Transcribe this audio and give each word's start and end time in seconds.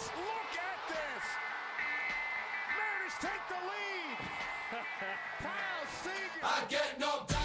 this. 0.00 0.10
Look 0.16 0.52
at 0.56 0.80
this. 0.88 1.24
Mariners 2.76 3.16
take 3.20 3.44
the 3.48 3.60
lead. 3.68 4.18
Kyle 5.40 5.86
Seager. 6.02 6.42
I 6.42 6.64
get 6.68 6.98
knocked 6.98 7.30
down, 7.30 7.39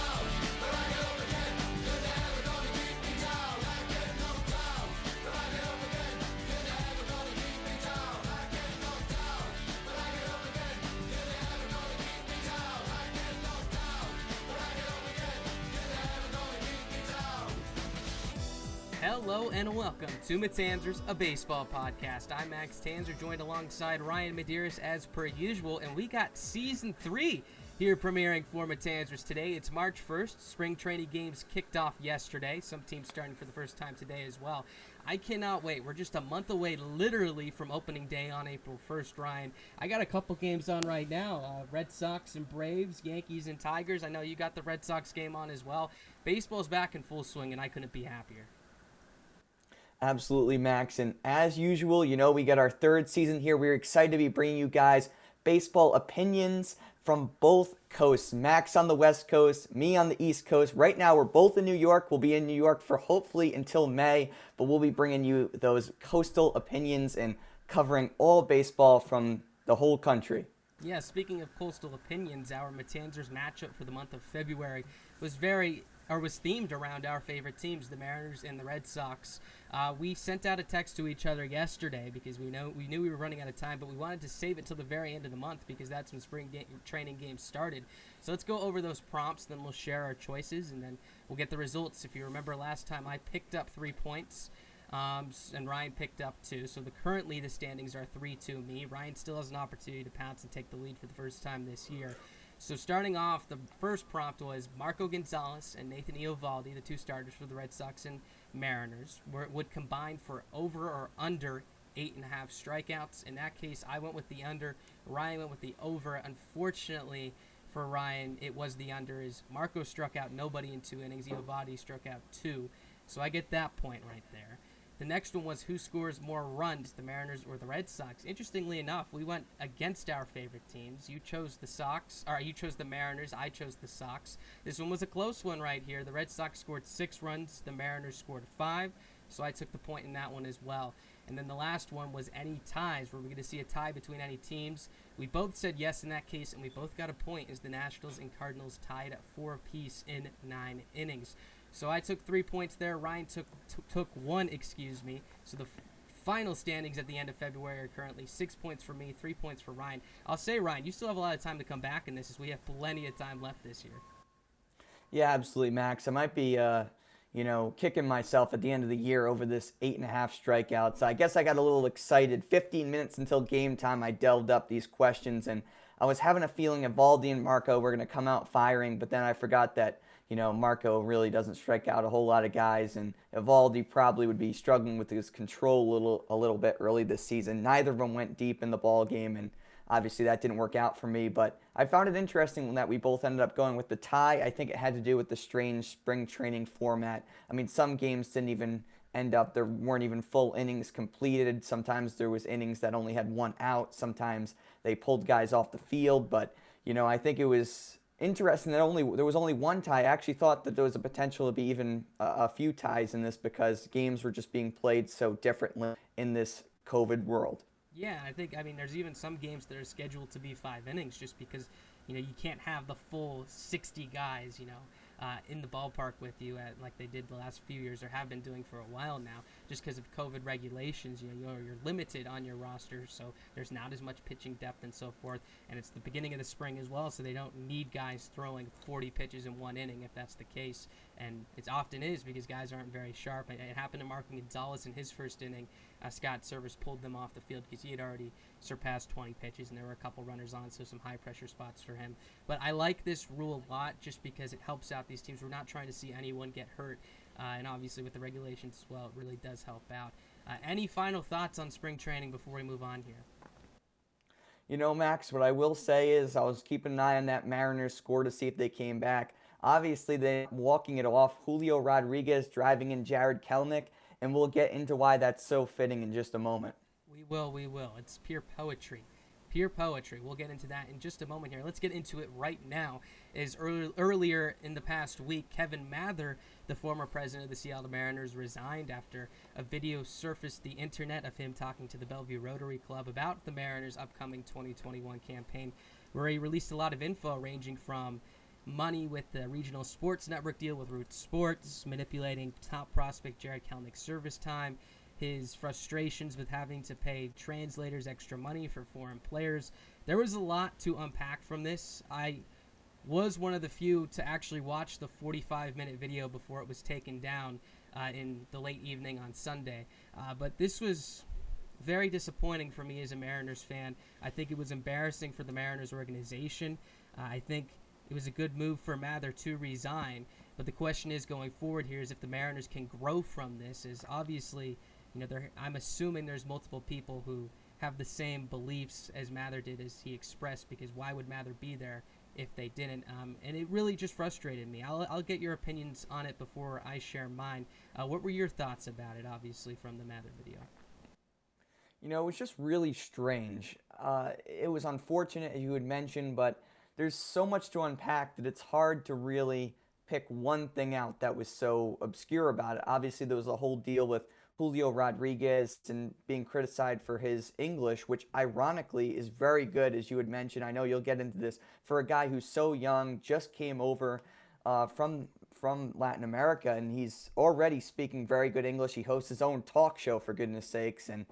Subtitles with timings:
[19.16, 22.37] Hello and welcome to Matanzers, a baseball podcast.
[22.37, 27.41] I'm Max Tanzer, joined alongside Ryan Medeiros as per usual, and we got season three
[27.79, 29.54] here premiering for Matanzers today.
[29.54, 30.41] It's March 1st.
[30.41, 32.59] Spring training games kicked off yesterday.
[32.59, 34.66] Some teams starting for the first time today as well.
[35.08, 35.86] I cannot wait.
[35.86, 39.53] We're just a month away, literally, from opening day on April 1st, Ryan.
[39.80, 43.61] I got a couple games on right now uh, Red Sox and Braves, Yankees and
[43.61, 44.03] Tigers.
[44.03, 45.89] I know you got the Red Sox game on as well.
[46.25, 48.45] Baseball's back in full swing, and I couldn't be happier.
[50.05, 51.00] Absolutely, Max.
[51.00, 53.58] And as usual, you know, we get our third season here.
[53.58, 55.09] We're excited to be bringing you guys
[55.43, 58.31] baseball opinions from both coasts.
[58.31, 60.75] Max on the West Coast, me on the East Coast.
[60.75, 62.11] Right now, we're both in New York.
[62.11, 65.91] We'll be in New York for hopefully until May, but we'll be bringing you those
[65.99, 67.33] coastal opinions and
[67.67, 70.45] covering all baseball from the whole country.
[70.83, 74.85] Yeah, speaking of coastal opinions, our Matanzers matchup for the month of February
[75.19, 79.39] was very or was themed around our favorite teams, the Mariners and the Red Sox.
[79.72, 83.02] Uh, we sent out a text to each other yesterday because we know we knew
[83.02, 85.16] we were running out of time, but we wanted to save it till the very
[85.16, 86.50] end of the month because that's when spring
[86.86, 87.83] training games started.
[88.22, 91.50] So let's go over those prompts, then we'll share our choices, and then we'll get
[91.50, 92.06] the results.
[92.06, 94.50] If you remember last time, I picked up three points.
[94.94, 96.67] Um, and Ryan picked up two.
[96.67, 98.86] So the currently the standings are three to me.
[98.86, 101.66] Ryan still has an opportunity to pounce and take the lead for the first time
[101.66, 102.16] this year.
[102.58, 107.34] So starting off, the first prompt was Marco Gonzalez and Nathan Eovaldi, the two starters
[107.34, 108.22] for the Red Sox and
[108.53, 111.64] Mariners, were, would combine for over or under
[111.98, 113.26] eight and a half strikeouts.
[113.26, 114.76] In that case, I went with the under.
[115.06, 116.16] Ryan went with the over.
[116.16, 117.33] Unfortunately
[117.71, 119.21] for Ryan, it was the under.
[119.21, 122.70] Is Marco struck out nobody in two innings, Eovaldi struck out two.
[123.05, 124.55] So I get that point right there.
[124.98, 128.24] The next one was who scores more runs, the Mariners or the Red Sox.
[128.24, 131.10] Interestingly enough, we went against our favorite teams.
[131.10, 133.34] You chose the Sox, or you chose the Mariners.
[133.34, 134.38] I chose the Sox.
[134.64, 136.06] This one was a close one right here.
[136.06, 137.62] The Red Sox scored six runs.
[137.66, 138.94] The Mariners scored five.
[139.28, 140.94] So I took the point in that one as well.
[141.28, 143.12] And then the last one was any ties.
[143.12, 144.90] Were we going to see a tie between any teams?
[145.18, 147.70] We both said yes in that case, and we both got a point as the
[147.70, 151.36] Nationals and Cardinals tied at four apiece in nine innings.
[151.75, 152.97] So I took three points there.
[152.97, 155.22] Ryan took t- took one, excuse me.
[155.44, 155.69] So the f-
[156.24, 159.62] final standings at the end of February are currently six points for me, three points
[159.62, 160.02] for Ryan.
[160.25, 162.30] I'll say, Ryan, you still have a lot of time to come back in this,
[162.30, 163.96] as we have plenty of time left this year.
[165.12, 166.08] Yeah, absolutely, Max.
[166.08, 166.85] I might be, uh,
[167.34, 170.08] you know, kicking myself at the end of the year over this eight and a
[170.08, 171.03] half strikeouts.
[171.03, 172.46] I guess I got a little excited.
[172.46, 175.62] 15 minutes until game time, I delved up these questions, and
[176.00, 179.09] I was having a feeling Eovaldi and Marco were going to come out firing, but
[179.09, 180.00] then I forgot that,
[180.30, 184.28] you know, Marco really doesn't strike out a whole lot of guys, and Eovaldi probably
[184.28, 187.62] would be struggling with his control a little, a little bit early this season.
[187.62, 189.52] Neither of them went deep in the ball game, and
[189.88, 193.24] Obviously, that didn't work out for me, but I found it interesting that we both
[193.24, 194.41] ended up going with the tie.
[194.41, 197.28] I think it had to do with the strange spring training format.
[197.52, 198.84] I mean, some games didn't even
[199.14, 201.64] end up, there weren't even full innings completed.
[201.64, 203.94] Sometimes there was innings that only had one out.
[203.94, 208.72] Sometimes they pulled guys off the field, but you know, I think it was interesting
[208.72, 210.02] that only there was only one tie.
[210.02, 213.14] I actually thought that there was a potential to be even a, a few ties
[213.14, 217.64] in this because games were just being played so differently in this COVID world.
[217.96, 220.88] Yeah, I think I mean there's even some games that are scheduled to be five
[220.88, 221.68] innings just because
[222.08, 224.74] you know you can't have the full 60 guys you know
[225.22, 228.08] uh, in the ballpark with you at, like they did the last few years or
[228.08, 231.66] have been doing for a while now just because of COVID regulations you know you're,
[231.66, 235.42] you're limited on your roster so there's not as much pitching depth and so forth
[235.70, 238.68] and it's the beginning of the spring as well so they don't need guys throwing
[238.86, 240.88] 40 pitches in one inning if that's the case
[241.18, 243.50] and it often is because guys aren't very sharp.
[243.50, 245.67] It, happened to Marco Gonzalez in his first inning
[246.05, 249.69] uh, Scott Servais pulled them off the field because he had already surpassed 20 pitches
[249.69, 252.16] and there were a couple runners on, so some high pressure spots for him.
[252.47, 255.41] But I like this rule a lot just because it helps out these teams.
[255.41, 256.99] We're not trying to see anyone get hurt,
[257.39, 260.13] uh, and obviously with the regulations as well, it really does help out.
[260.47, 263.15] Uh, any final thoughts on spring training before we move on here?
[264.67, 267.47] You know, Max, what I will say is I was keeping an eye on that
[267.47, 269.35] Mariners score to see if they came back.
[269.63, 271.37] Obviously, they're walking it off.
[271.45, 273.85] Julio Rodriguez driving in Jared Kelenic,
[274.21, 276.75] and we'll get into why that's so fitting in just a moment.
[277.13, 277.94] We will, we will.
[277.97, 279.03] It's pure poetry.
[279.50, 280.19] Pure poetry.
[280.21, 281.62] We'll get into that in just a moment here.
[281.63, 283.00] Let's get into it right now.
[283.33, 287.89] Is early, earlier in the past week, Kevin Mather, the former president of the Seattle
[287.89, 292.79] Mariners, resigned after a video surfaced the internet of him talking to the Bellevue Rotary
[292.79, 295.71] Club about the Mariners' upcoming 2021 campaign,
[296.12, 298.19] where he released a lot of info ranging from
[298.65, 304.01] money with the regional sports network deal with Root Sports, manipulating top prospect Jared Kelenic's
[304.01, 304.77] service time,
[305.17, 309.71] his frustrations with having to pay translators extra money for foreign players.
[310.06, 312.03] There was a lot to unpack from this.
[312.09, 312.39] I
[313.06, 316.81] was one of the few to actually watch the 45 minute video before it was
[316.81, 317.59] taken down
[317.95, 319.85] uh, in the late evening on Sunday.
[320.17, 321.23] Uh, but this was
[321.83, 323.95] very disappointing for me as a Mariners fan.
[324.23, 326.77] I think it was embarrassing for the Mariners organization.
[327.17, 327.69] Uh, I think
[328.09, 330.25] it was a good move for Mather to resign.
[330.57, 333.85] But the question is going forward here is if the Mariners can grow from this.
[333.85, 334.77] Is obviously,
[335.13, 337.49] you know, I'm assuming there's multiple people who
[337.79, 340.69] have the same beliefs as Mather did as he expressed.
[340.69, 342.03] Because why would Mather be there
[342.35, 343.03] if they didn't?
[343.09, 344.81] Um, and it really just frustrated me.
[344.81, 347.65] I'll, I'll get your opinions on it before I share mine.
[347.95, 349.25] Uh, what were your thoughts about it?
[349.25, 350.59] Obviously, from the Mather video.
[352.01, 353.77] You know, it was just really strange.
[353.99, 356.61] Uh, it was unfortunate, as you had mentioned, but
[356.97, 359.75] there's so much to unpack that it's hard to really
[360.07, 362.83] pick one thing out that was so obscure about it.
[362.88, 364.24] Obviously, there was a whole deal with
[364.57, 370.18] Julio Rodriguez and being criticized for his English, which ironically is very good, as you
[370.18, 370.63] had mentioned.
[370.63, 374.21] I know you'll get into this for a guy who's so young, just came over
[374.65, 378.94] uh, from from Latin America, and he's already speaking very good English.
[378.94, 381.25] He hosts his own talk show, for goodness sakes, and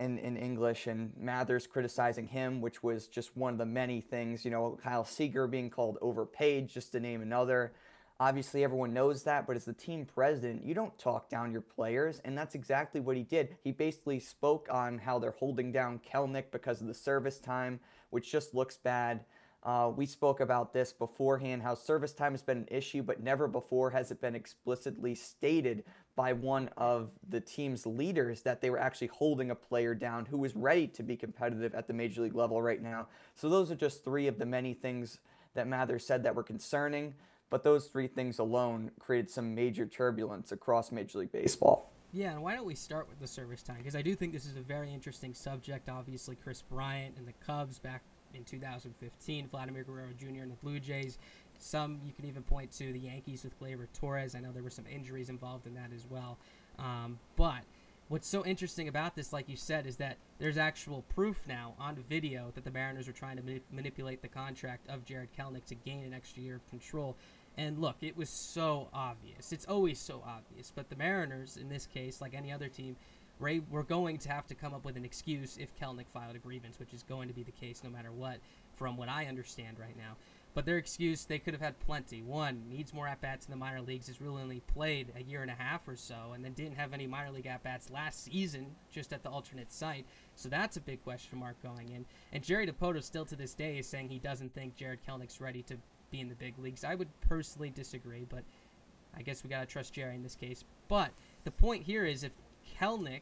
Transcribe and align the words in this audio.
in, 0.00 0.18
in 0.18 0.36
English, 0.36 0.86
and 0.86 1.12
Mathers 1.16 1.66
criticizing 1.66 2.26
him, 2.26 2.60
which 2.60 2.82
was 2.82 3.06
just 3.06 3.36
one 3.36 3.52
of 3.52 3.58
the 3.58 3.66
many 3.66 4.00
things. 4.00 4.44
You 4.44 4.50
know, 4.50 4.78
Kyle 4.82 5.04
Seager 5.04 5.46
being 5.46 5.70
called 5.70 5.98
overpaid, 6.00 6.68
just 6.68 6.92
to 6.92 7.00
name 7.00 7.22
another. 7.22 7.72
Obviously, 8.18 8.64
everyone 8.64 8.92
knows 8.92 9.22
that, 9.22 9.46
but 9.46 9.56
as 9.56 9.64
the 9.64 9.72
team 9.72 10.04
president, 10.04 10.62
you 10.62 10.74
don't 10.74 10.98
talk 10.98 11.30
down 11.30 11.52
your 11.52 11.62
players, 11.62 12.20
and 12.24 12.36
that's 12.36 12.54
exactly 12.54 13.00
what 13.00 13.16
he 13.16 13.22
did. 13.22 13.56
He 13.62 13.72
basically 13.72 14.20
spoke 14.20 14.68
on 14.70 14.98
how 14.98 15.18
they're 15.18 15.30
holding 15.30 15.72
down 15.72 16.00
Kelenic 16.00 16.50
because 16.50 16.82
of 16.82 16.86
the 16.86 16.94
service 16.94 17.38
time, 17.38 17.80
which 18.10 18.30
just 18.30 18.54
looks 18.54 18.76
bad. 18.76 19.24
Uh, 19.62 19.92
we 19.94 20.06
spoke 20.06 20.40
about 20.40 20.72
this 20.72 20.92
beforehand 20.92 21.62
how 21.62 21.74
service 21.74 22.12
time 22.12 22.32
has 22.32 22.42
been 22.42 22.58
an 22.58 22.68
issue, 22.70 23.02
but 23.02 23.22
never 23.22 23.46
before 23.46 23.90
has 23.90 24.10
it 24.10 24.20
been 24.20 24.34
explicitly 24.34 25.14
stated 25.14 25.84
by 26.16 26.32
one 26.32 26.70
of 26.78 27.10
the 27.28 27.40
team's 27.40 27.84
leaders 27.84 28.42
that 28.42 28.62
they 28.62 28.70
were 28.70 28.78
actually 28.78 29.08
holding 29.08 29.50
a 29.50 29.54
player 29.54 29.94
down 29.94 30.24
who 30.24 30.38
was 30.38 30.56
ready 30.56 30.86
to 30.86 31.02
be 31.02 31.16
competitive 31.16 31.74
at 31.74 31.86
the 31.86 31.92
major 31.92 32.22
league 32.22 32.34
level 32.34 32.62
right 32.62 32.82
now. 32.82 33.06
So, 33.34 33.50
those 33.50 33.70
are 33.70 33.76
just 33.76 34.02
three 34.02 34.26
of 34.26 34.38
the 34.38 34.46
many 34.46 34.72
things 34.72 35.18
that 35.54 35.68
Mather 35.68 35.98
said 35.98 36.22
that 36.22 36.34
were 36.34 36.42
concerning, 36.42 37.14
but 37.50 37.62
those 37.62 37.88
three 37.88 38.06
things 38.06 38.38
alone 38.38 38.90
created 38.98 39.30
some 39.30 39.54
major 39.54 39.84
turbulence 39.84 40.52
across 40.52 40.90
Major 40.90 41.18
League 41.18 41.32
Baseball. 41.32 41.90
Yeah, 42.12 42.32
and 42.32 42.42
why 42.42 42.54
don't 42.56 42.66
we 42.66 42.74
start 42.74 43.08
with 43.08 43.20
the 43.20 43.26
service 43.26 43.62
time? 43.62 43.78
Because 43.78 43.94
I 43.94 44.02
do 44.02 44.16
think 44.16 44.32
this 44.32 44.46
is 44.46 44.56
a 44.56 44.60
very 44.60 44.92
interesting 44.92 45.34
subject. 45.34 45.88
Obviously, 45.88 46.34
Kris 46.34 46.62
Bryant 46.62 47.16
and 47.18 47.26
the 47.26 47.34
Cubs 47.44 47.78
back 47.78 48.02
in 48.34 48.44
2015, 48.44 49.48
Vladimir 49.48 49.84
Guerrero 49.84 50.08
Jr. 50.18 50.42
and 50.42 50.50
the 50.50 50.56
Blue 50.56 50.80
Jays. 50.80 51.18
Some 51.58 52.00
you 52.04 52.12
can 52.12 52.24
even 52.24 52.42
point 52.42 52.72
to 52.72 52.92
the 52.92 52.98
Yankees 52.98 53.44
with 53.44 53.58
Gleyber 53.60 53.86
Torres. 53.92 54.34
I 54.34 54.40
know 54.40 54.50
there 54.52 54.62
were 54.62 54.70
some 54.70 54.86
injuries 54.86 55.28
involved 55.28 55.66
in 55.66 55.74
that 55.74 55.90
as 55.94 56.06
well. 56.08 56.38
Um, 56.78 57.18
but 57.36 57.62
what's 58.08 58.26
so 58.26 58.44
interesting 58.44 58.88
about 58.88 59.14
this, 59.14 59.32
like 59.32 59.48
you 59.48 59.56
said, 59.56 59.86
is 59.86 59.96
that 59.98 60.16
there's 60.38 60.58
actual 60.58 61.04
proof 61.14 61.44
now 61.46 61.74
on 61.78 61.96
video 62.08 62.50
that 62.54 62.64
the 62.64 62.70
Mariners 62.70 63.08
are 63.08 63.12
trying 63.12 63.36
to 63.36 63.60
manipulate 63.70 64.22
the 64.22 64.28
contract 64.28 64.88
of 64.88 65.04
Jared 65.04 65.28
Kelenic 65.38 65.66
to 65.66 65.74
gain 65.74 66.04
an 66.04 66.14
extra 66.14 66.42
year 66.42 66.56
of 66.56 66.70
control. 66.70 67.16
And 67.56 67.78
look, 67.78 67.96
it 68.00 68.16
was 68.16 68.30
so 68.30 68.88
obvious. 68.94 69.52
It's 69.52 69.66
always 69.66 69.98
so 70.00 70.22
obvious. 70.26 70.72
But 70.74 70.88
the 70.88 70.96
Mariners, 70.96 71.56
in 71.56 71.68
this 71.68 71.86
case, 71.86 72.20
like 72.20 72.34
any 72.34 72.50
other 72.50 72.68
team, 72.68 72.96
Ray, 73.40 73.62
we're 73.70 73.82
going 73.82 74.18
to 74.18 74.30
have 74.30 74.46
to 74.48 74.54
come 74.54 74.74
up 74.74 74.84
with 74.84 74.96
an 74.96 75.04
excuse 75.04 75.56
if 75.56 75.74
Kelenic 75.78 76.06
filed 76.12 76.36
a 76.36 76.38
grievance, 76.38 76.78
which 76.78 76.92
is 76.92 77.02
going 77.02 77.26
to 77.28 77.34
be 77.34 77.42
the 77.42 77.50
case 77.50 77.82
no 77.82 77.88
matter 77.88 78.12
what, 78.12 78.38
from 78.76 78.96
what 78.98 79.08
I 79.08 79.26
understand 79.26 79.78
right 79.78 79.96
now. 79.96 80.16
But 80.52 80.66
their 80.66 80.78
excuse, 80.78 81.24
they 81.24 81.38
could 81.38 81.54
have 81.54 81.62
had 81.62 81.78
plenty. 81.80 82.22
One, 82.22 82.64
needs 82.68 82.92
more 82.92 83.06
at 83.06 83.20
bats 83.20 83.46
in 83.46 83.50
the 83.52 83.56
minor 83.56 83.80
leagues, 83.80 84.08
has 84.08 84.20
really 84.20 84.42
only 84.42 84.60
played 84.74 85.12
a 85.16 85.22
year 85.22 85.42
and 85.42 85.50
a 85.50 85.54
half 85.54 85.86
or 85.88 85.96
so, 85.96 86.32
and 86.34 86.44
then 86.44 86.52
didn't 86.52 86.76
have 86.76 86.92
any 86.92 87.06
minor 87.06 87.30
league 87.30 87.46
at 87.46 87.62
bats 87.62 87.88
last 87.88 88.24
season, 88.24 88.66
just 88.90 89.12
at 89.12 89.22
the 89.22 89.30
alternate 89.30 89.72
site. 89.72 90.04
So 90.34 90.48
that's 90.48 90.76
a 90.76 90.80
big 90.80 91.02
question 91.02 91.38
mark 91.38 91.62
going 91.62 91.88
in. 91.90 92.04
And 92.32 92.42
Jerry 92.42 92.66
Dipoto 92.66 93.02
still 93.02 93.24
to 93.26 93.36
this 93.36 93.54
day 93.54 93.78
is 93.78 93.86
saying 93.86 94.08
he 94.08 94.18
doesn't 94.18 94.52
think 94.52 94.76
Jarred 94.76 94.98
Kelenic's 95.08 95.40
ready 95.40 95.62
to 95.62 95.76
be 96.10 96.20
in 96.20 96.28
the 96.28 96.34
big 96.34 96.58
leagues. 96.58 96.84
I 96.84 96.96
would 96.96 97.08
personally 97.20 97.70
disagree, 97.70 98.26
but 98.28 98.42
I 99.16 99.22
guess 99.22 99.44
we 99.44 99.50
gotta 99.50 99.66
trust 99.66 99.94
Jerry 99.94 100.16
in 100.16 100.22
this 100.22 100.34
case. 100.34 100.64
But 100.88 101.10
the 101.44 101.52
point 101.52 101.84
here 101.84 102.04
is 102.04 102.24
if 102.24 102.32
Kelenic 102.80 103.20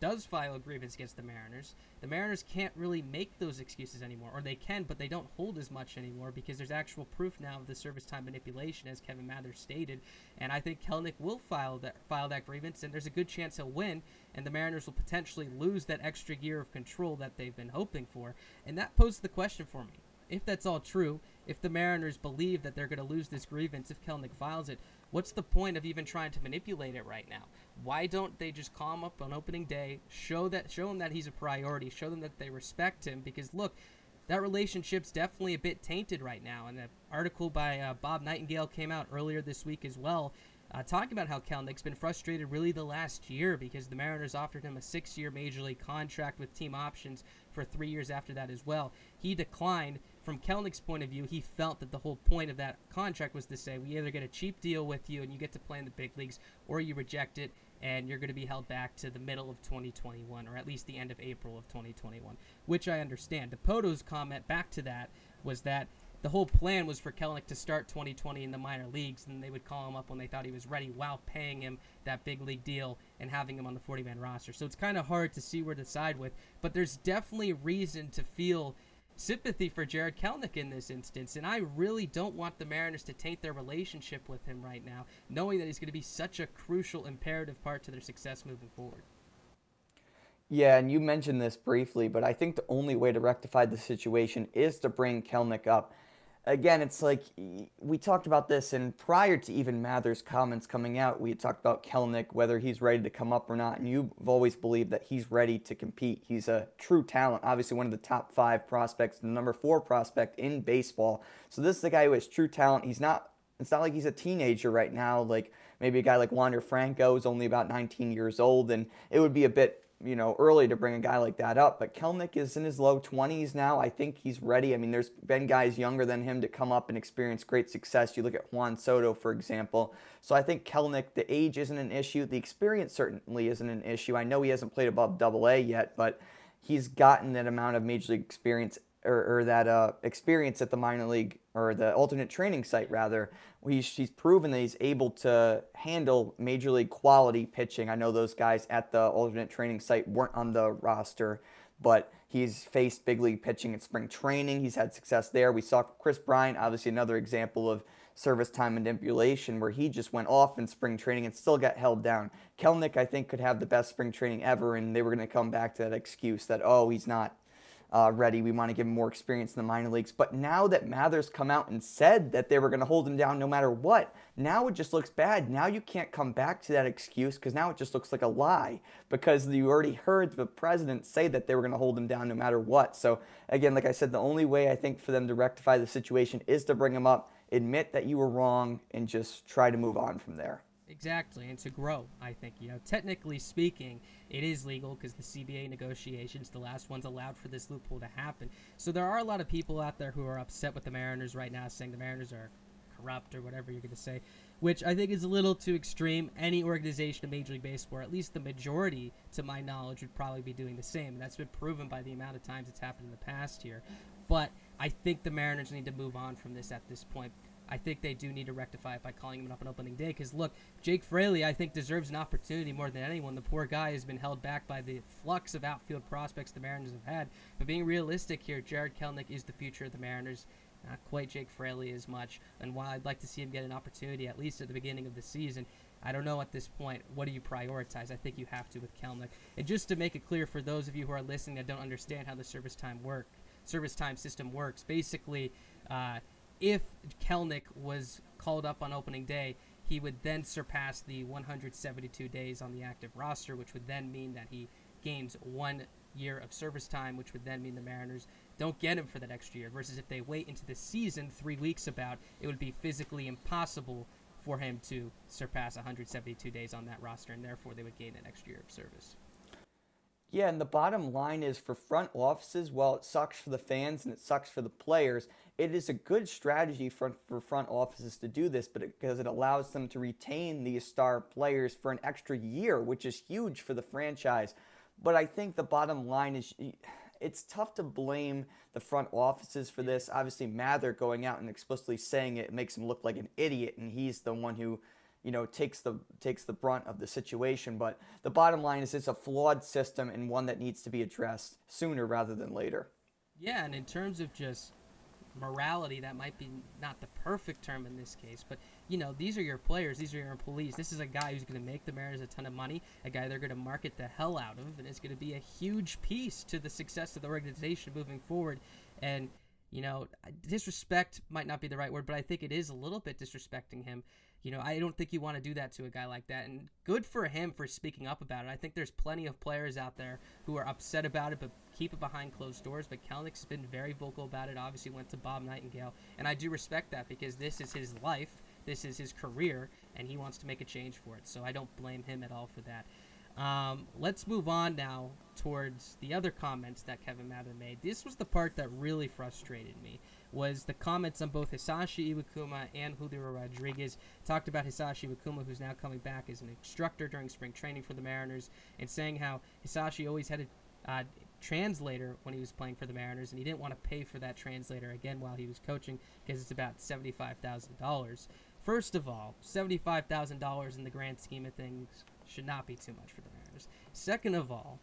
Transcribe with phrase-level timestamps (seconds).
[0.00, 4.30] does file a grievance against the Mariners, the Mariners can't really make those excuses anymore,
[4.32, 7.58] or they can, but they don't hold as much anymore because there's actual proof now
[7.58, 10.00] of the service time manipulation, as Kevin Mather stated.
[10.38, 13.56] And I think Kelenic will file that file that grievance, and there's a good chance
[13.56, 14.00] he'll win,
[14.34, 18.06] and the Mariners will potentially lose that extra year of control that they've been hoping
[18.06, 18.34] for.
[18.64, 19.98] And that poses the question for me:
[20.30, 23.90] if that's all true, if the Mariners believe that they're going to lose this grievance
[23.90, 24.78] if Kelenic files it,
[25.10, 27.42] what's the point of even trying to manipulate it right now?
[27.84, 31.12] Why don't they just call him up on opening day, show that show him that
[31.12, 33.20] he's a priority, show them that they respect him?
[33.20, 33.74] Because look,
[34.26, 36.66] that relationship's definitely a bit tainted right now.
[36.68, 40.32] And an article by uh, Bob Nightingale came out earlier this week as well,
[40.74, 44.64] uh, talking about how Kelenic's been frustrated really the last year because the Mariners offered
[44.64, 48.66] him a six-year major league contract with team options for three years after that as
[48.66, 48.92] well.
[49.18, 52.76] He declined from Kelenic's point of view, he felt that the whole point of that
[52.94, 55.52] contract was to say we either get a cheap deal with you and you get
[55.52, 57.50] to play in the big leagues, or you reject it
[57.82, 60.86] and you're going to be held back to the middle of 2021, or at least
[60.86, 63.52] the end of April of 2021, which I understand.
[63.52, 65.10] Dipoto's comment back to that
[65.44, 65.88] was that
[66.22, 69.50] the whole plan was for Kelenic to start 2020 in the minor leagues, and they
[69.50, 72.42] would call him up when they thought he was ready while paying him that big
[72.42, 74.52] league deal and having him on the 40 man roster.
[74.52, 78.08] So it's kind of hard to see where to side with, but there's definitely reason
[78.10, 78.74] to feel
[79.18, 83.12] sympathy for Jared Kelenic in this instance, and I really don't want the Mariners to
[83.12, 86.46] taint their relationship with him right now, knowing that he's going to be such a
[86.46, 89.02] crucial, imperative part to their success moving forward.
[90.50, 93.76] Yeah, and you mentioned this briefly, but I think the only way to rectify the
[93.76, 95.92] situation is to bring Kelenic up
[96.44, 97.22] again, it's like
[97.80, 101.60] we talked about this, and prior to even Mather's comments coming out, we had talked
[101.60, 103.78] about Kelenic, whether he's ready to come up or not.
[103.78, 106.24] And you've always believed that he's ready to compete.
[106.26, 110.38] He's a true talent, obviously, one of the top five prospects, the number four prospect
[110.38, 111.22] in baseball.
[111.48, 112.84] So, this is a guy who has true talent.
[112.84, 113.30] He's not,
[113.60, 117.16] it's not like he's a teenager right now, like maybe a guy like Wander Franco
[117.16, 120.68] is only about 19 years old, and it would be a bit you know, early
[120.68, 121.80] to bring a guy like that up.
[121.80, 123.80] But Kelenic is in his low 20s now.
[123.80, 124.74] I think he's ready.
[124.74, 128.16] I mean, there's been guys younger than him to come up and experience great success.
[128.16, 129.94] You look at Juan Soto, for example.
[130.20, 132.26] So I think Kelenic, the age isn't an issue.
[132.26, 134.16] The experience certainly isn't an issue.
[134.16, 136.20] I know he hasn't played above double A yet, but
[136.60, 140.76] he's gotten that amount of major league experience or, or that uh, experience at the
[140.76, 143.30] minor league or the alternate training site rather.
[143.66, 147.90] He's, he's proven that he's able to handle major league quality pitching.
[147.90, 151.40] I know those guys at the alternate training site weren't on the roster,
[151.80, 154.62] but he's faced big league pitching in spring training.
[154.62, 155.50] He's had success there.
[155.52, 157.82] We saw Kris Bryant, obviously another example of
[158.14, 162.02] service time manipulation where he just went off in spring training and still got held
[162.02, 162.30] down.
[162.58, 165.32] Kelenic, I think, could have the best spring training ever, and they were going to
[165.32, 167.36] come back to that excuse that, oh, he's not
[167.92, 168.42] uh, ready.
[168.42, 170.12] We want to give him more experience in the minor leagues.
[170.12, 173.16] But now that Mathers come out and said that they were going to hold him
[173.16, 175.50] down no matter what, now it just looks bad.
[175.50, 178.28] Now you can't come back to that excuse because now it just looks like a
[178.28, 182.06] lie because you already heard the president say that they were going to hold him
[182.06, 182.94] down no matter what.
[182.94, 185.86] So again, like I said, the only way I think for them to rectify the
[185.86, 189.76] situation is to bring him up, admit that you were wrong, and just try to
[189.78, 190.62] move on from there.
[190.90, 192.54] Exactly, and to grow, I think.
[192.60, 197.36] You know, technically speaking, it is legal because the CBA negotiations, the last ones allowed
[197.36, 198.48] for this loophole to happen.
[198.78, 201.34] So there are a lot of people out there who are upset with the Mariners
[201.34, 202.50] right now, saying the Mariners are
[203.00, 204.20] corrupt or whatever you're going to say,
[204.60, 206.30] which I think is a little too extreme.
[206.38, 210.42] Any organization in Major League Baseball, at least the majority, to my knowledge, would probably
[210.42, 211.08] be doing the same.
[211.08, 213.82] And that's been proven by the amount of times it's happened in the past here.
[214.28, 217.32] But I think the Mariners need to move on from this at this point.
[217.70, 220.08] I think they do need to rectify it by calling him up on opening day.
[220.08, 223.34] Because look, Jake Fraley, I think deserves an opportunity more than anyone.
[223.34, 226.92] The poor guy has been held back by the flux of outfield prospects the Mariners
[226.92, 227.28] have had.
[227.58, 230.46] But being realistic here, Jared Kelenic is the future of the Mariners.
[230.88, 232.40] Not quite Jake Fraley as much.
[232.60, 235.06] And while I'd like to see him get an opportunity at least at the beginning
[235.06, 235.66] of the season,
[236.02, 237.02] I don't know at this point.
[237.14, 238.10] What do you prioritize?
[238.10, 239.28] I think you have to with Kelenic.
[239.56, 241.80] And just to make it clear for those of you who are listening that don't
[241.80, 243.26] understand how the service time work,
[243.64, 245.52] service time system works, basically.
[245.90, 246.20] Uh,
[246.60, 246.82] if
[247.22, 252.72] Kelenic was called up on opening day, he would then surpass the 172 days on
[252.72, 254.68] the active roster, which would then mean that he
[255.02, 255.84] gains one
[256.14, 258.26] year of service time, which would then mean the Mariners
[258.58, 259.70] don't get him for that extra year.
[259.70, 264.06] Versus if they wait into the season three weeks about, it would be physically impossible
[264.40, 268.26] for him to surpass 172 days on that roster, and therefore they would gain an
[268.26, 269.16] extra year of service.
[270.30, 274.04] Yeah, and the bottom line is for front offices, while it sucks for the fans
[274.04, 278.16] and it sucks for the players, it is a good strategy for, for front offices
[278.18, 281.90] to do this, but it, because it allows them to retain these star players for
[281.90, 284.54] an extra year, which is huge for the franchise.
[285.02, 286.54] But I think the bottom line is
[287.20, 290.08] it's tough to blame the front offices for this.
[290.12, 293.74] Obviously, Mather going out and explicitly saying it, it makes him look like an idiot,
[293.78, 294.78] and he's the one who
[295.22, 297.78] you know takes the takes the brunt of the situation.
[297.78, 301.02] But the bottom line is it's a flawed system and one that needs to be
[301.02, 302.88] addressed sooner rather than later.
[303.40, 304.72] Yeah and in terms of just
[305.38, 306.50] morality that might be
[306.82, 308.58] not the perfect term in this case but
[308.88, 310.74] you know these are your players these are your employees.
[310.74, 313.10] This is a guy who's going to make the mariners a ton of money a
[313.10, 315.38] guy they're going to market the hell out of and it's going to be a
[315.38, 318.58] huge piece to the success of the organization moving forward.
[319.00, 319.28] And
[319.70, 320.08] you know
[320.46, 323.18] disrespect might not be the right word but i think it is a little bit
[323.18, 324.02] disrespecting him
[324.42, 326.46] you know, I don't think you want to do that to a guy like that.
[326.46, 328.48] And good for him for speaking up about it.
[328.48, 331.92] I think there's plenty of players out there who are upset about it, but keep
[331.92, 332.86] it behind closed doors.
[332.88, 334.56] But Kelenic's been very vocal about it.
[334.56, 338.30] Obviously, went to Bob Nightingale, and I do respect that because this is his life,
[338.64, 341.26] this is his career, and he wants to make a change for it.
[341.26, 342.86] So I don't blame him at all for that.
[343.38, 347.78] Um, let's move on now towards the other comments that Kevin Mather made.
[347.82, 350.00] This was the part that really frustrated me
[350.32, 353.96] was the comments on both Hisashi Iwakuma and Julio Rodriguez.
[354.26, 357.94] Talked about Hisashi Iwakuma, who's now coming back as an instructor during spring training for
[357.94, 361.04] the Mariners, and saying how Hisashi always had a uh,
[361.40, 364.18] translator when he was playing for the Mariners, and he didn't want to pay for
[364.18, 368.28] that translator again while he was coaching because it's about $75,000.
[368.64, 373.10] First of all, $75,000 in the grand scheme of things should not be too much
[373.12, 373.68] for the Mariners.
[373.92, 374.78] Second of all,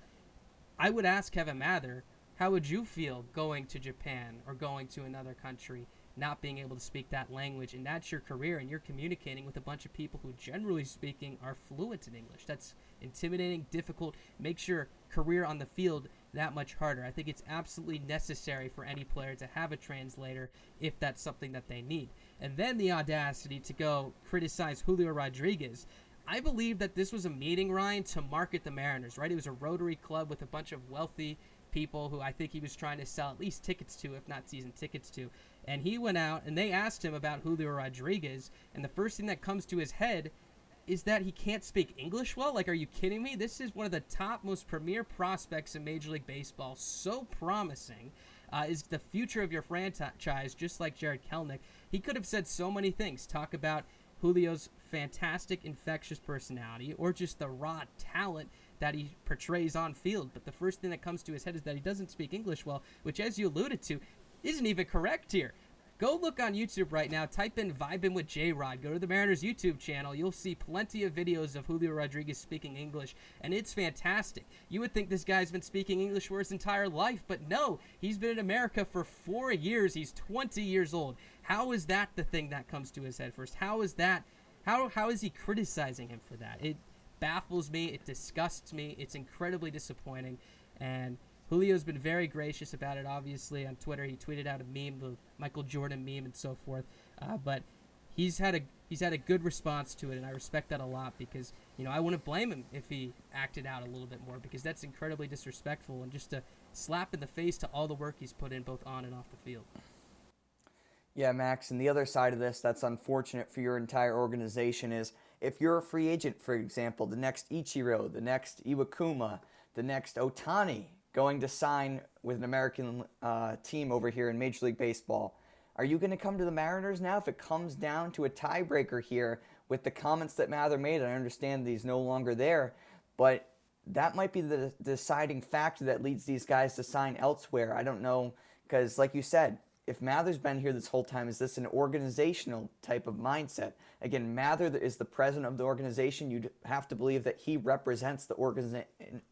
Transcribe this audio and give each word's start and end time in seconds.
I 0.78 0.90
would 0.90 1.06
ask 1.06 1.32
Kevin 1.32 1.60
Mather 1.60 2.04
how 2.36 2.52
would 2.52 2.70
you 2.70 2.84
feel 2.84 3.24
going 3.34 3.66
to 3.68 3.80
Japan 3.80 4.42
or 4.46 4.54
going 4.54 4.88
to 4.88 5.04
another 5.04 5.34
country 5.34 5.88
not 6.18 6.42
being 6.42 6.60
able 6.60 6.76
to 6.76 6.82
speak 6.82 7.10
that 7.10 7.32
language, 7.32 7.74
and 7.74 7.86
that's 7.86 8.12
your 8.12 8.22
career, 8.22 8.58
and 8.58 8.70
you're 8.70 8.80
communicating 8.80 9.46
with 9.46 9.58
a 9.58 9.62
bunch 9.62 9.86
of 9.86 9.94
people 9.94 10.20
who, 10.24 10.34
generally 10.34 10.86
speaking, 10.86 11.38
are 11.44 11.56
fluent 11.56 12.08
in 12.08 12.16
English. 12.16 12.46
That's 12.46 12.74
intimidating, 13.02 13.66
difficult, 13.70 14.16
makes 14.40 14.68
your 14.68 14.88
career 15.10 15.46
on 15.46 15.58
the 15.58 15.66
field 15.66 16.08
that 16.34 16.54
much 16.54 16.76
harder. 16.76 17.04
I 17.04 17.12
think 17.12 17.28
it's 17.28 17.44
absolutely 17.48 18.00
necessary 18.00 18.70
for 18.70 18.86
any 18.86 19.04
player 19.04 19.36
to 19.36 19.48
have 19.54 19.72
a 19.72 19.78
translator 19.78 20.50
if 20.80 21.00
that's 21.00 21.22
something 21.22 21.52
that 21.54 21.68
they 21.68 21.82
need. 21.82 22.10
And 22.40 22.56
then 22.58 22.78
the 22.78 22.92
audacity 22.92 23.60
to 23.60 23.74
go 23.74 24.14
criticize 24.30 24.82
Julio 24.82 25.12
Rodriguez. 25.12 25.86
I 26.28 26.40
believe 26.40 26.80
that 26.80 26.96
this 26.96 27.12
was 27.12 27.26
a 27.26 27.30
meeting, 27.30 27.72
Ryan, 27.72 28.04
to 28.04 28.22
market 28.22 28.64
the 28.64 28.72
Mariners, 28.72 29.18
right? 29.18 29.32
It 29.32 29.36
was 29.36 29.48
a 29.48 29.52
Rotary 29.52 29.96
Club 29.96 30.30
with 30.30 30.42
a 30.42 30.48
bunch 30.48 30.72
of 30.72 30.90
wealthy 30.90 31.38
people 31.72 32.10
who 32.10 32.22
I 32.22 32.32
think 32.32 32.52
he 32.52 32.60
was 32.60 32.76
trying 32.76 32.98
to 33.00 33.06
sell 33.06 33.30
at 33.30 33.40
least 33.40 33.64
tickets 33.64 33.96
to, 33.98 34.16
if 34.16 34.28
not 34.28 34.50
season 34.50 34.72
tickets 34.72 35.10
to. 35.12 35.30
And 35.66 35.82
he 35.82 35.98
went 35.98 36.18
out 36.18 36.44
and 36.46 36.58
they 36.58 36.72
asked 36.72 37.04
him 37.04 37.14
about 37.14 37.42
Julio 37.42 37.70
Rodriguez, 37.70 38.50
and 38.74 38.84
the 38.84 38.90
first 38.90 39.18
thing 39.18 39.26
that 39.28 39.42
comes 39.42 39.66
to 39.68 39.78
his 39.78 39.92
head 39.92 40.32
is 40.88 41.04
that 41.04 41.24
he 41.24 41.32
can't 41.32 41.64
speak 41.64 41.94
English 41.98 42.38
well? 42.38 42.54
Like, 42.54 42.70
are 42.70 42.74
you 42.74 42.86
kidding 42.86 43.24
me? 43.24 43.36
This 43.36 43.60
is 43.60 43.76
one 43.76 43.86
of 43.86 43.92
the 43.92 44.02
top, 44.02 44.44
most 44.44 44.68
premier 44.68 45.04
prospects 45.04 45.76
in 45.76 45.84
Major 45.84 46.12
League 46.12 46.28
Baseball. 46.28 46.76
So 46.76 47.24
promising. 47.24 48.12
Uh, 48.54 48.66
is 48.70 48.84
the 48.84 49.00
future 49.00 49.42
of 49.42 49.52
your 49.52 49.64
franchise, 49.64 50.54
just 50.54 50.80
like 50.80 50.96
Jared 50.96 51.20
Kelenic. 51.30 51.60
He 51.92 52.00
could 52.00 52.16
have 52.16 52.28
said 52.28 52.48
so 52.48 52.72
many 52.72 52.92
things. 52.92 53.26
Talk 53.26 53.54
about 53.56 53.84
Julio's 54.22 54.70
fantastic, 54.96 55.66
infectious 55.66 56.20
personality, 56.20 56.96
or 56.98 57.12
just 57.12 57.38
the 57.38 57.50
raw 57.50 57.82
talent 57.98 58.50
that 58.80 58.96
he 58.96 59.10
portrays 59.26 59.76
on 59.76 59.94
field. 59.94 60.30
But 60.34 60.46
the 60.46 60.54
first 60.54 60.80
thing 60.80 60.90
that 60.92 61.02
comes 61.02 61.22
to 61.24 61.34
his 61.34 61.44
head 61.44 61.54
is 61.54 61.64
that 61.64 61.76
he 61.76 61.82
doesn't 61.82 62.12
speak 62.12 62.34
English 62.34 62.66
well, 62.66 62.82
which, 63.04 63.20
as 63.20 63.38
you 63.38 63.50
alluded 63.50 63.82
to, 63.84 64.00
isn't 64.42 64.66
even 64.66 64.86
correct 64.86 65.34
here. 65.34 65.54
Go 65.98 66.18
look 66.22 66.40
on 66.40 66.54
YouTube 66.54 66.94
right 66.94 67.12
now. 67.12 67.26
Type 67.26 67.58
in 67.58 67.74
Vibin 67.74 68.14
with 68.14 68.28
J 68.28 68.54
Rod. 68.54 68.82
Go 68.82 68.94
to 68.94 69.00
the 69.00 69.08
Mariners 69.08 69.44
YouTube 69.44 69.80
channel. 69.80 70.16
You'll 70.16 70.32
see 70.32 70.56
plenty 70.56 71.04
of 71.04 71.14
videos 71.14 71.58
of 71.58 71.66
Julio 71.66 71.92
Rodriguez 71.92 72.38
speaking 72.38 72.78
English, 72.78 73.16
and 73.42 73.54
it's 73.54 73.74
fantastic. 73.74 74.46
You 74.70 74.80
would 74.80 74.94
think 74.94 75.10
this 75.10 75.26
guy's 75.26 75.52
been 75.52 75.62
speaking 75.62 76.00
English 76.00 76.28
for 76.28 76.40
his 76.40 76.54
entire 76.54 76.88
life, 76.88 77.26
but 77.28 77.50
no. 77.50 77.80
He's 78.00 78.18
been 78.18 78.32
in 78.32 78.40
America 78.40 78.86
for 78.86 79.04
four 79.04 79.52
years. 79.52 79.94
He's 79.94 80.14
20 80.14 80.62
years 80.62 80.94
old. 80.94 81.18
How 81.42 81.74
is 81.74 81.86
that 81.88 82.12
the 82.16 82.24
thing 82.24 82.50
that 82.52 82.70
comes 82.70 82.92
to 82.92 83.02
his 83.02 83.18
head 83.18 83.34
first? 83.34 83.56
How 83.56 83.82
is 83.82 83.94
that? 83.96 84.24
How, 84.66 84.90
how 84.90 85.10
is 85.10 85.22
he 85.22 85.30
criticizing 85.30 86.10
him 86.10 86.20
for 86.24 86.36
that? 86.38 86.58
It 86.62 86.78
baffles 87.20 87.72
me. 87.72 87.86
It 87.86 88.06
disgusts 88.06 88.74
me. 88.74 88.96
It's 88.98 89.16
incredibly 89.16 89.72
disappointing. 89.72 90.38
And 90.80 91.18
Julio's 91.50 91.84
been 91.84 92.00
very 92.00 92.28
gracious 92.28 92.74
about 92.74 92.98
it. 92.98 93.06
Obviously, 93.06 93.68
on 93.68 93.76
Twitter, 93.76 94.04
he 94.06 94.16
tweeted 94.16 94.48
out 94.48 94.62
a 94.62 94.64
meme, 94.64 95.00
the 95.00 95.16
Michael 95.38 95.64
Jordan 95.64 96.04
meme, 96.04 96.26
and 96.26 96.36
so 96.36 96.58
forth. 96.66 96.86
Uh, 97.22 97.38
but 97.38 97.62
he's 98.16 98.40
had 98.40 98.56
a 98.56 98.62
he's 98.90 99.00
had 99.00 99.14
a 99.14 99.18
good 99.18 99.44
response 99.44 99.94
to 99.96 100.12
it, 100.12 100.18
and 100.18 100.26
I 100.26 100.32
respect 100.32 100.70
that 100.70 100.80
a 100.80 100.86
lot 100.86 101.14
because 101.18 101.54
you 101.78 101.86
know 101.86 101.92
I 101.92 102.00
wouldn't 102.00 102.26
blame 102.26 102.52
him 102.52 102.66
if 102.74 102.90
he 102.90 103.14
acted 103.34 103.66
out 103.66 103.84
a 103.84 103.86
little 103.86 104.08
bit 104.08 104.20
more 104.26 104.40
because 104.40 104.64
that's 104.64 104.84
incredibly 104.84 105.28
disrespectful 105.28 106.02
and 106.02 106.12
just 106.12 106.34
a 106.34 106.42
slap 106.74 107.14
in 107.14 107.20
the 107.20 107.28
face 107.28 107.58
to 107.60 107.68
all 107.68 107.88
the 107.88 107.94
work 107.94 108.16
he's 108.20 108.34
put 108.34 108.52
in 108.52 108.64
both 108.64 108.86
on 108.86 109.06
and 109.06 109.14
off 109.14 109.30
the 109.30 109.38
field. 109.50 109.66
Yeah, 111.16 111.32
Max, 111.32 111.72
and 111.72 111.80
the 111.80 111.88
other 111.88 112.06
side 112.06 112.34
of 112.34 112.40
this 112.40 112.60
that's 112.60 112.84
unfortunate 112.84 113.50
for 113.50 113.62
your 113.62 113.78
entire 113.78 114.18
organization 114.18 114.92
is 114.92 115.14
if 115.40 115.62
you're 115.62 115.78
a 115.78 115.82
free 115.82 116.10
agent, 116.10 116.42
for 116.42 116.56
example, 116.56 117.06
the 117.06 117.16
next 117.16 117.50
Ichiro, 117.50 118.12
the 118.12 118.20
next 118.20 118.66
Iwakuma, 118.66 119.40
the 119.76 119.84
next 119.84 120.18
Ohtani 120.18 120.88
going 121.14 121.40
to 121.40 121.48
sign 121.48 122.02
with 122.22 122.36
an 122.36 122.44
American 122.44 123.06
uh, 123.22 123.56
team 123.64 123.94
over 123.94 124.10
here 124.10 124.30
in 124.30 124.38
Major 124.38 124.66
League 124.66 124.78
Baseball. 124.78 125.40
Are 125.78 125.86
you 125.86 125.98
going 125.98 126.12
to 126.12 126.18
come 126.18 126.38
to 126.38 126.44
the 126.44 126.52
Mariners 126.52 127.00
now 127.00 127.18
if 127.18 127.30
it 127.30 127.38
comes 127.38 127.76
down 127.76 128.12
to 128.14 128.26
a 128.26 128.30
tiebreaker 128.30 129.02
here 129.02 129.42
with 129.70 129.84
the 129.84 129.92
comments 129.92 130.34
that 130.34 130.50
Mather 130.50 130.78
made? 130.78 131.02
I 131.02 131.14
understand 131.14 131.66
that 131.66 131.72
he's 131.72 131.86
no 131.86 132.00
longer 132.00 132.36
there, 132.36 132.74
but 133.16 133.48
that 133.88 134.16
might 134.16 134.34
be 134.34 134.42
the 134.42 134.74
deciding 134.82 135.42
factor 135.42 135.86
that 135.86 136.04
leads 136.04 136.26
these 136.26 136.46
guys 136.46 136.76
to 136.76 136.84
sign 136.84 137.16
elsewhere. 137.16 137.74
I 137.74 137.84
don't 137.84 138.02
know 138.02 138.34
because, 138.68 138.98
like 138.98 139.16
you 139.16 139.22
said, 139.22 139.60
if 139.88 140.02
Mather's 140.02 140.38
been 140.38 140.60
here 140.60 140.74
this 140.74 140.88
whole 140.88 141.04
time, 141.04 141.28
is 141.28 141.38
this 141.38 141.58
an 141.58 141.68
organizational 141.68 142.72
type 142.82 143.06
of 143.06 143.16
mindset? 143.16 143.74
Again, 144.02 144.34
Mather 144.34 144.76
is 144.76 144.98
the 144.98 145.06
president 145.06 145.46
of 145.46 145.58
the 145.58 145.64
organization. 145.64 146.32
You'd 146.32 146.50
have 146.66 146.88
to 146.88 146.96
believe 146.96 147.24
that 147.24 147.40
he 147.40 147.58
represents 147.58 148.26
the 148.26 148.36
organiza- 148.36 148.86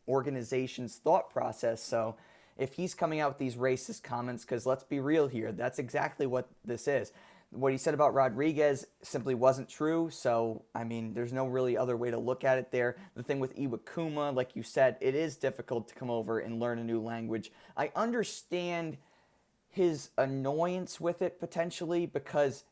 organization's 0.08 0.98
thought 0.98 1.32
process. 1.32 1.82
So 1.82 2.16
if 2.58 2.74
he's 2.74 2.94
coming 2.94 3.20
out 3.20 3.32
with 3.32 3.40
these 3.40 3.56
racist 3.56 4.04
comments, 4.04 4.46
because 4.46 4.66
let's 4.66 4.84
be 4.84 5.00
real 5.00 5.28
here, 5.28 5.52
that's 5.52 5.80
exactly 5.80 6.28
what 6.28 6.50
this 6.64 6.88
is. 6.88 7.12
What 7.50 7.72
he 7.72 7.78
said 7.78 7.94
about 7.94 8.14
Rodriguez 8.14 8.86
simply 9.04 9.36
wasn't 9.36 9.70
true. 9.70 10.10
So, 10.12 10.66
I 10.74 10.84
mean, 10.84 11.14
there's 11.14 11.34
no 11.34 11.46
really 11.46 11.78
other 11.78 11.98
way 11.98 12.10
to 12.12 12.18
look 12.18 12.44
at 12.44 12.58
it 12.58 12.72
there. 12.72 12.96
The 13.16 13.24
thing 13.24 13.40
with 13.40 13.56
Iwakuma, 13.56 14.36
like 14.36 14.56
you 14.56 14.64
said, 14.64 14.98
it 15.02 15.14
is 15.14 15.36
difficult 15.36 15.88
to 15.90 15.96
come 15.96 16.10
over 16.10 16.40
and 16.40 16.60
learn 16.60 16.80
a 16.80 16.84
new 16.84 17.02
language. 17.02 17.52
I 17.78 17.92
understand 17.96 18.98
his 19.74 20.12
annoyance 20.18 21.02
with 21.02 21.22
it 21.22 21.40
potentially 21.40 22.06
because 22.06 22.64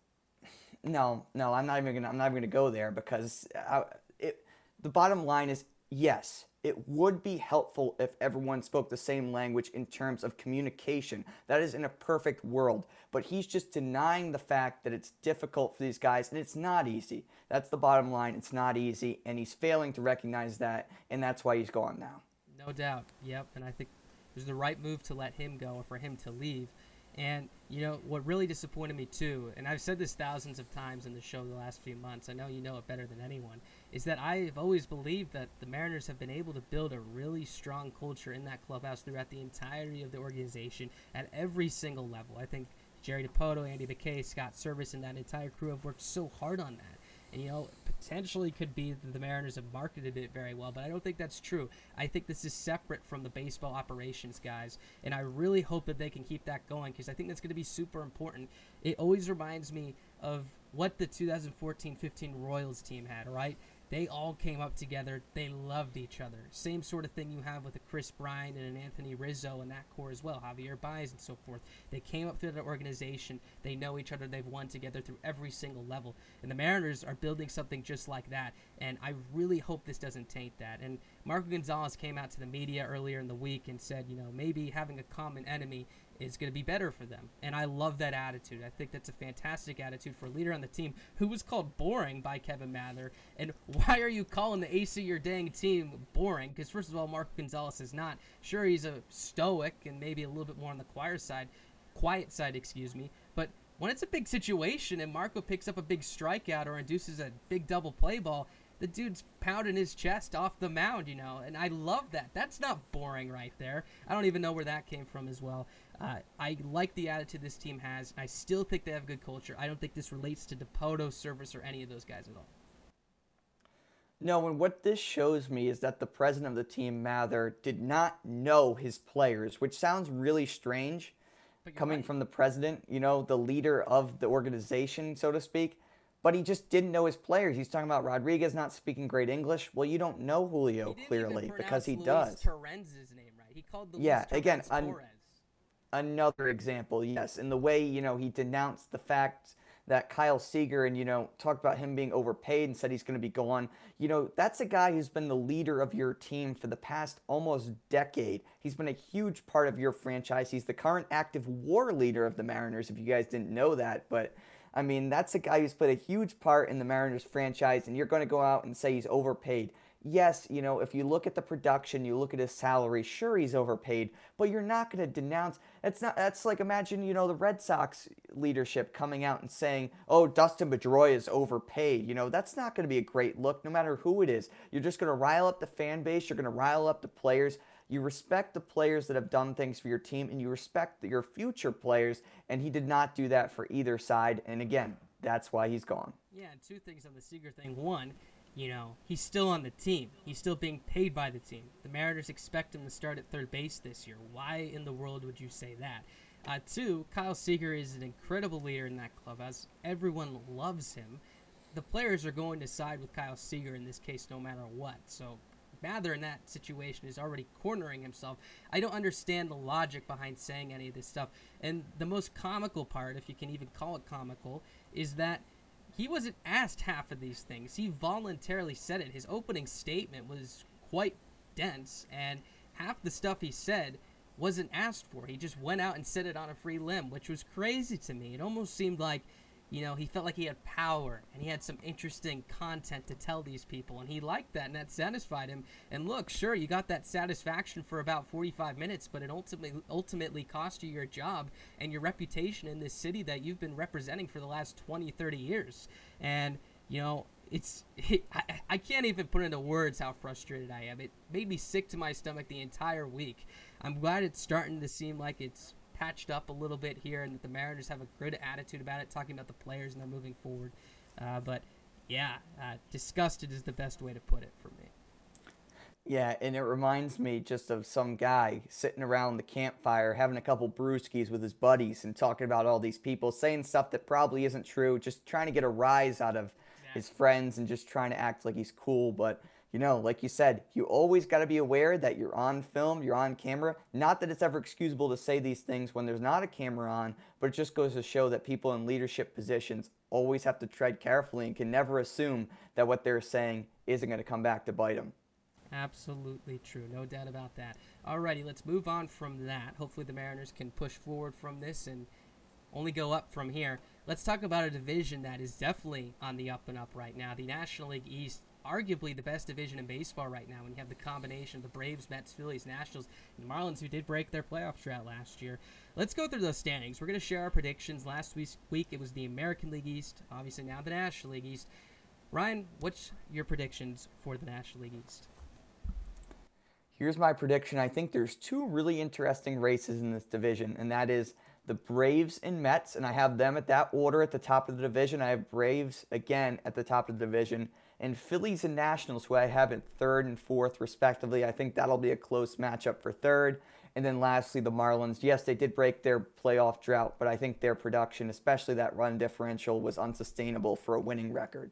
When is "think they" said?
118.64-118.92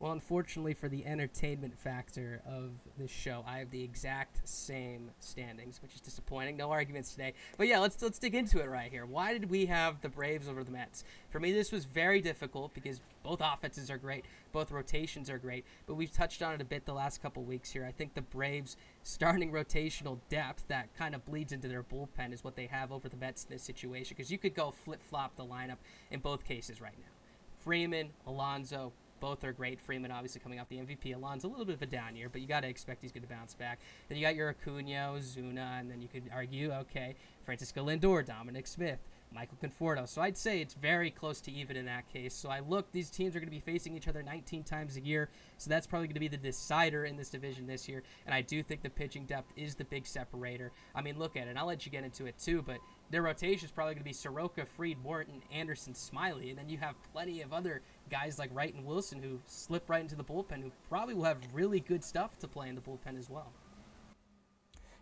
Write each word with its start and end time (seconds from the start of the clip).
Well, 0.00 0.12
unfortunately 0.12 0.74
for 0.74 0.88
the 0.88 1.04
entertainment 1.04 1.76
factor 1.76 2.40
of 2.46 2.70
this 2.96 3.10
show, 3.10 3.42
I 3.44 3.58
have 3.58 3.70
the 3.72 3.82
exact 3.82 4.48
same 4.48 5.10
standings, 5.18 5.82
which 5.82 5.96
is 5.96 6.00
disappointing. 6.00 6.56
No 6.56 6.70
arguments 6.70 7.10
today. 7.10 7.34
But 7.56 7.66
yeah, 7.66 7.80
let's 7.80 8.00
let's 8.00 8.20
dig 8.20 8.36
into 8.36 8.60
it 8.60 8.68
right 8.68 8.92
here. 8.92 9.06
Why 9.06 9.32
did 9.32 9.50
we 9.50 9.66
have 9.66 10.00
the 10.00 10.08
Braves 10.08 10.48
over 10.48 10.62
the 10.62 10.70
Mets? 10.70 11.02
For 11.30 11.40
me, 11.40 11.50
this 11.50 11.72
was 11.72 11.84
very 11.84 12.20
difficult 12.20 12.74
because 12.74 13.00
both 13.24 13.40
offenses 13.42 13.90
are 13.90 13.98
great, 13.98 14.24
both 14.52 14.70
rotations 14.70 15.28
are 15.28 15.38
great. 15.38 15.64
But 15.88 15.96
we've 15.96 16.12
touched 16.12 16.42
on 16.42 16.54
it 16.54 16.60
a 16.60 16.64
bit 16.64 16.86
the 16.86 16.94
last 16.94 17.20
couple 17.20 17.42
weeks 17.42 17.72
here. 17.72 17.84
I 17.84 17.90
think 17.90 18.14
the 18.14 18.22
Braves 18.22 18.76
starting 19.02 19.50
rotational 19.50 20.18
depth 20.28 20.68
that 20.68 20.96
kind 20.96 21.16
of 21.16 21.26
bleeds 21.26 21.52
into 21.52 21.66
their 21.66 21.82
bullpen 21.82 22.32
is 22.32 22.44
what 22.44 22.54
they 22.54 22.66
have 22.66 22.92
over 22.92 23.08
the 23.08 23.16
Mets 23.16 23.42
in 23.42 23.52
this 23.52 23.64
situation 23.64 24.14
because 24.16 24.30
you 24.30 24.38
could 24.38 24.54
go 24.54 24.70
flip 24.70 25.02
flop 25.02 25.34
the 25.34 25.44
lineup 25.44 25.78
in 26.12 26.20
both 26.20 26.44
cases 26.44 26.80
right 26.80 26.96
now. 27.00 27.10
Freeman, 27.58 28.10
Alonso, 28.28 28.92
both 29.20 29.44
are 29.44 29.52
great. 29.52 29.80
Freeman 29.80 30.10
obviously 30.10 30.40
coming 30.40 30.60
off 30.60 30.68
the 30.68 30.76
MVP. 30.76 31.14
Alonso 31.14 31.48
a 31.48 31.50
little 31.50 31.64
bit 31.64 31.76
of 31.76 31.82
a 31.82 31.86
down 31.86 32.16
year, 32.16 32.28
but 32.28 32.40
you 32.40 32.46
got 32.46 32.60
to 32.60 32.68
expect 32.68 33.02
he's 33.02 33.12
going 33.12 33.22
to 33.22 33.28
bounce 33.28 33.54
back. 33.54 33.78
Then 34.08 34.18
you 34.18 34.24
got 34.24 34.34
your 34.34 34.50
Acuna, 34.50 35.12
Ozuna, 35.14 35.80
and 35.80 35.90
then 35.90 36.00
you 36.00 36.08
could 36.08 36.24
argue, 36.32 36.72
okay, 36.72 37.14
Francisco 37.44 37.84
Lindor, 37.84 38.24
Dominic 38.24 38.66
Smith, 38.66 38.98
Michael 39.32 39.58
Conforto. 39.62 40.08
So 40.08 40.22
I'd 40.22 40.36
say 40.36 40.60
it's 40.60 40.74
very 40.74 41.10
close 41.10 41.40
to 41.42 41.52
even 41.52 41.76
in 41.76 41.86
that 41.86 42.10
case. 42.12 42.34
So 42.34 42.48
I 42.48 42.60
look, 42.60 42.90
these 42.92 43.10
teams 43.10 43.34
are 43.36 43.40
going 43.40 43.48
to 43.48 43.54
be 43.54 43.60
facing 43.60 43.96
each 43.96 44.08
other 44.08 44.22
19 44.22 44.64
times 44.64 44.96
a 44.96 45.00
year. 45.00 45.28
So 45.58 45.68
that's 45.68 45.86
probably 45.86 46.08
going 46.08 46.14
to 46.14 46.20
be 46.20 46.28
the 46.28 46.36
decider 46.36 47.04
in 47.04 47.16
this 47.16 47.30
division 47.30 47.66
this 47.66 47.88
year. 47.88 48.02
And 48.26 48.34
I 48.34 48.42
do 48.42 48.62
think 48.62 48.82
the 48.82 48.90
pitching 48.90 49.24
depth 49.24 49.52
is 49.56 49.74
the 49.74 49.84
big 49.84 50.06
separator. 50.06 50.72
I 50.94 51.02
mean, 51.02 51.18
look 51.18 51.36
at 51.36 51.48
it. 51.48 51.56
I'll 51.56 51.66
let 51.66 51.84
you 51.84 51.92
get 51.92 52.04
into 52.04 52.26
it 52.26 52.38
too, 52.38 52.62
but 52.62 52.78
their 53.10 53.22
rotation 53.22 53.64
is 53.66 53.70
probably 53.70 53.94
going 53.94 54.02
to 54.02 54.08
be 54.08 54.12
Soroka, 54.12 54.66
Fried, 54.66 54.98
Morton, 55.02 55.42
Anderson, 55.52 55.94
Smyly. 55.94 56.50
And 56.50 56.58
then 56.58 56.68
you 56.68 56.78
have 56.78 56.94
plenty 57.12 57.40
of 57.42 57.52
other 57.52 57.82
guys 58.10 58.38
like 58.38 58.50
Wright 58.52 58.74
and 58.74 58.84
Wilson 58.84 59.22
who 59.22 59.40
slip 59.46 59.88
right 59.88 60.00
into 60.00 60.16
the 60.16 60.24
bullpen 60.24 60.62
who 60.62 60.72
probably 60.88 61.14
will 61.14 61.24
have 61.24 61.38
really 61.52 61.80
good 61.80 62.04
stuff 62.04 62.38
to 62.40 62.48
play 62.48 62.68
in 62.68 62.74
the 62.74 62.80
bullpen 62.80 63.18
as 63.18 63.30
well. 63.30 63.52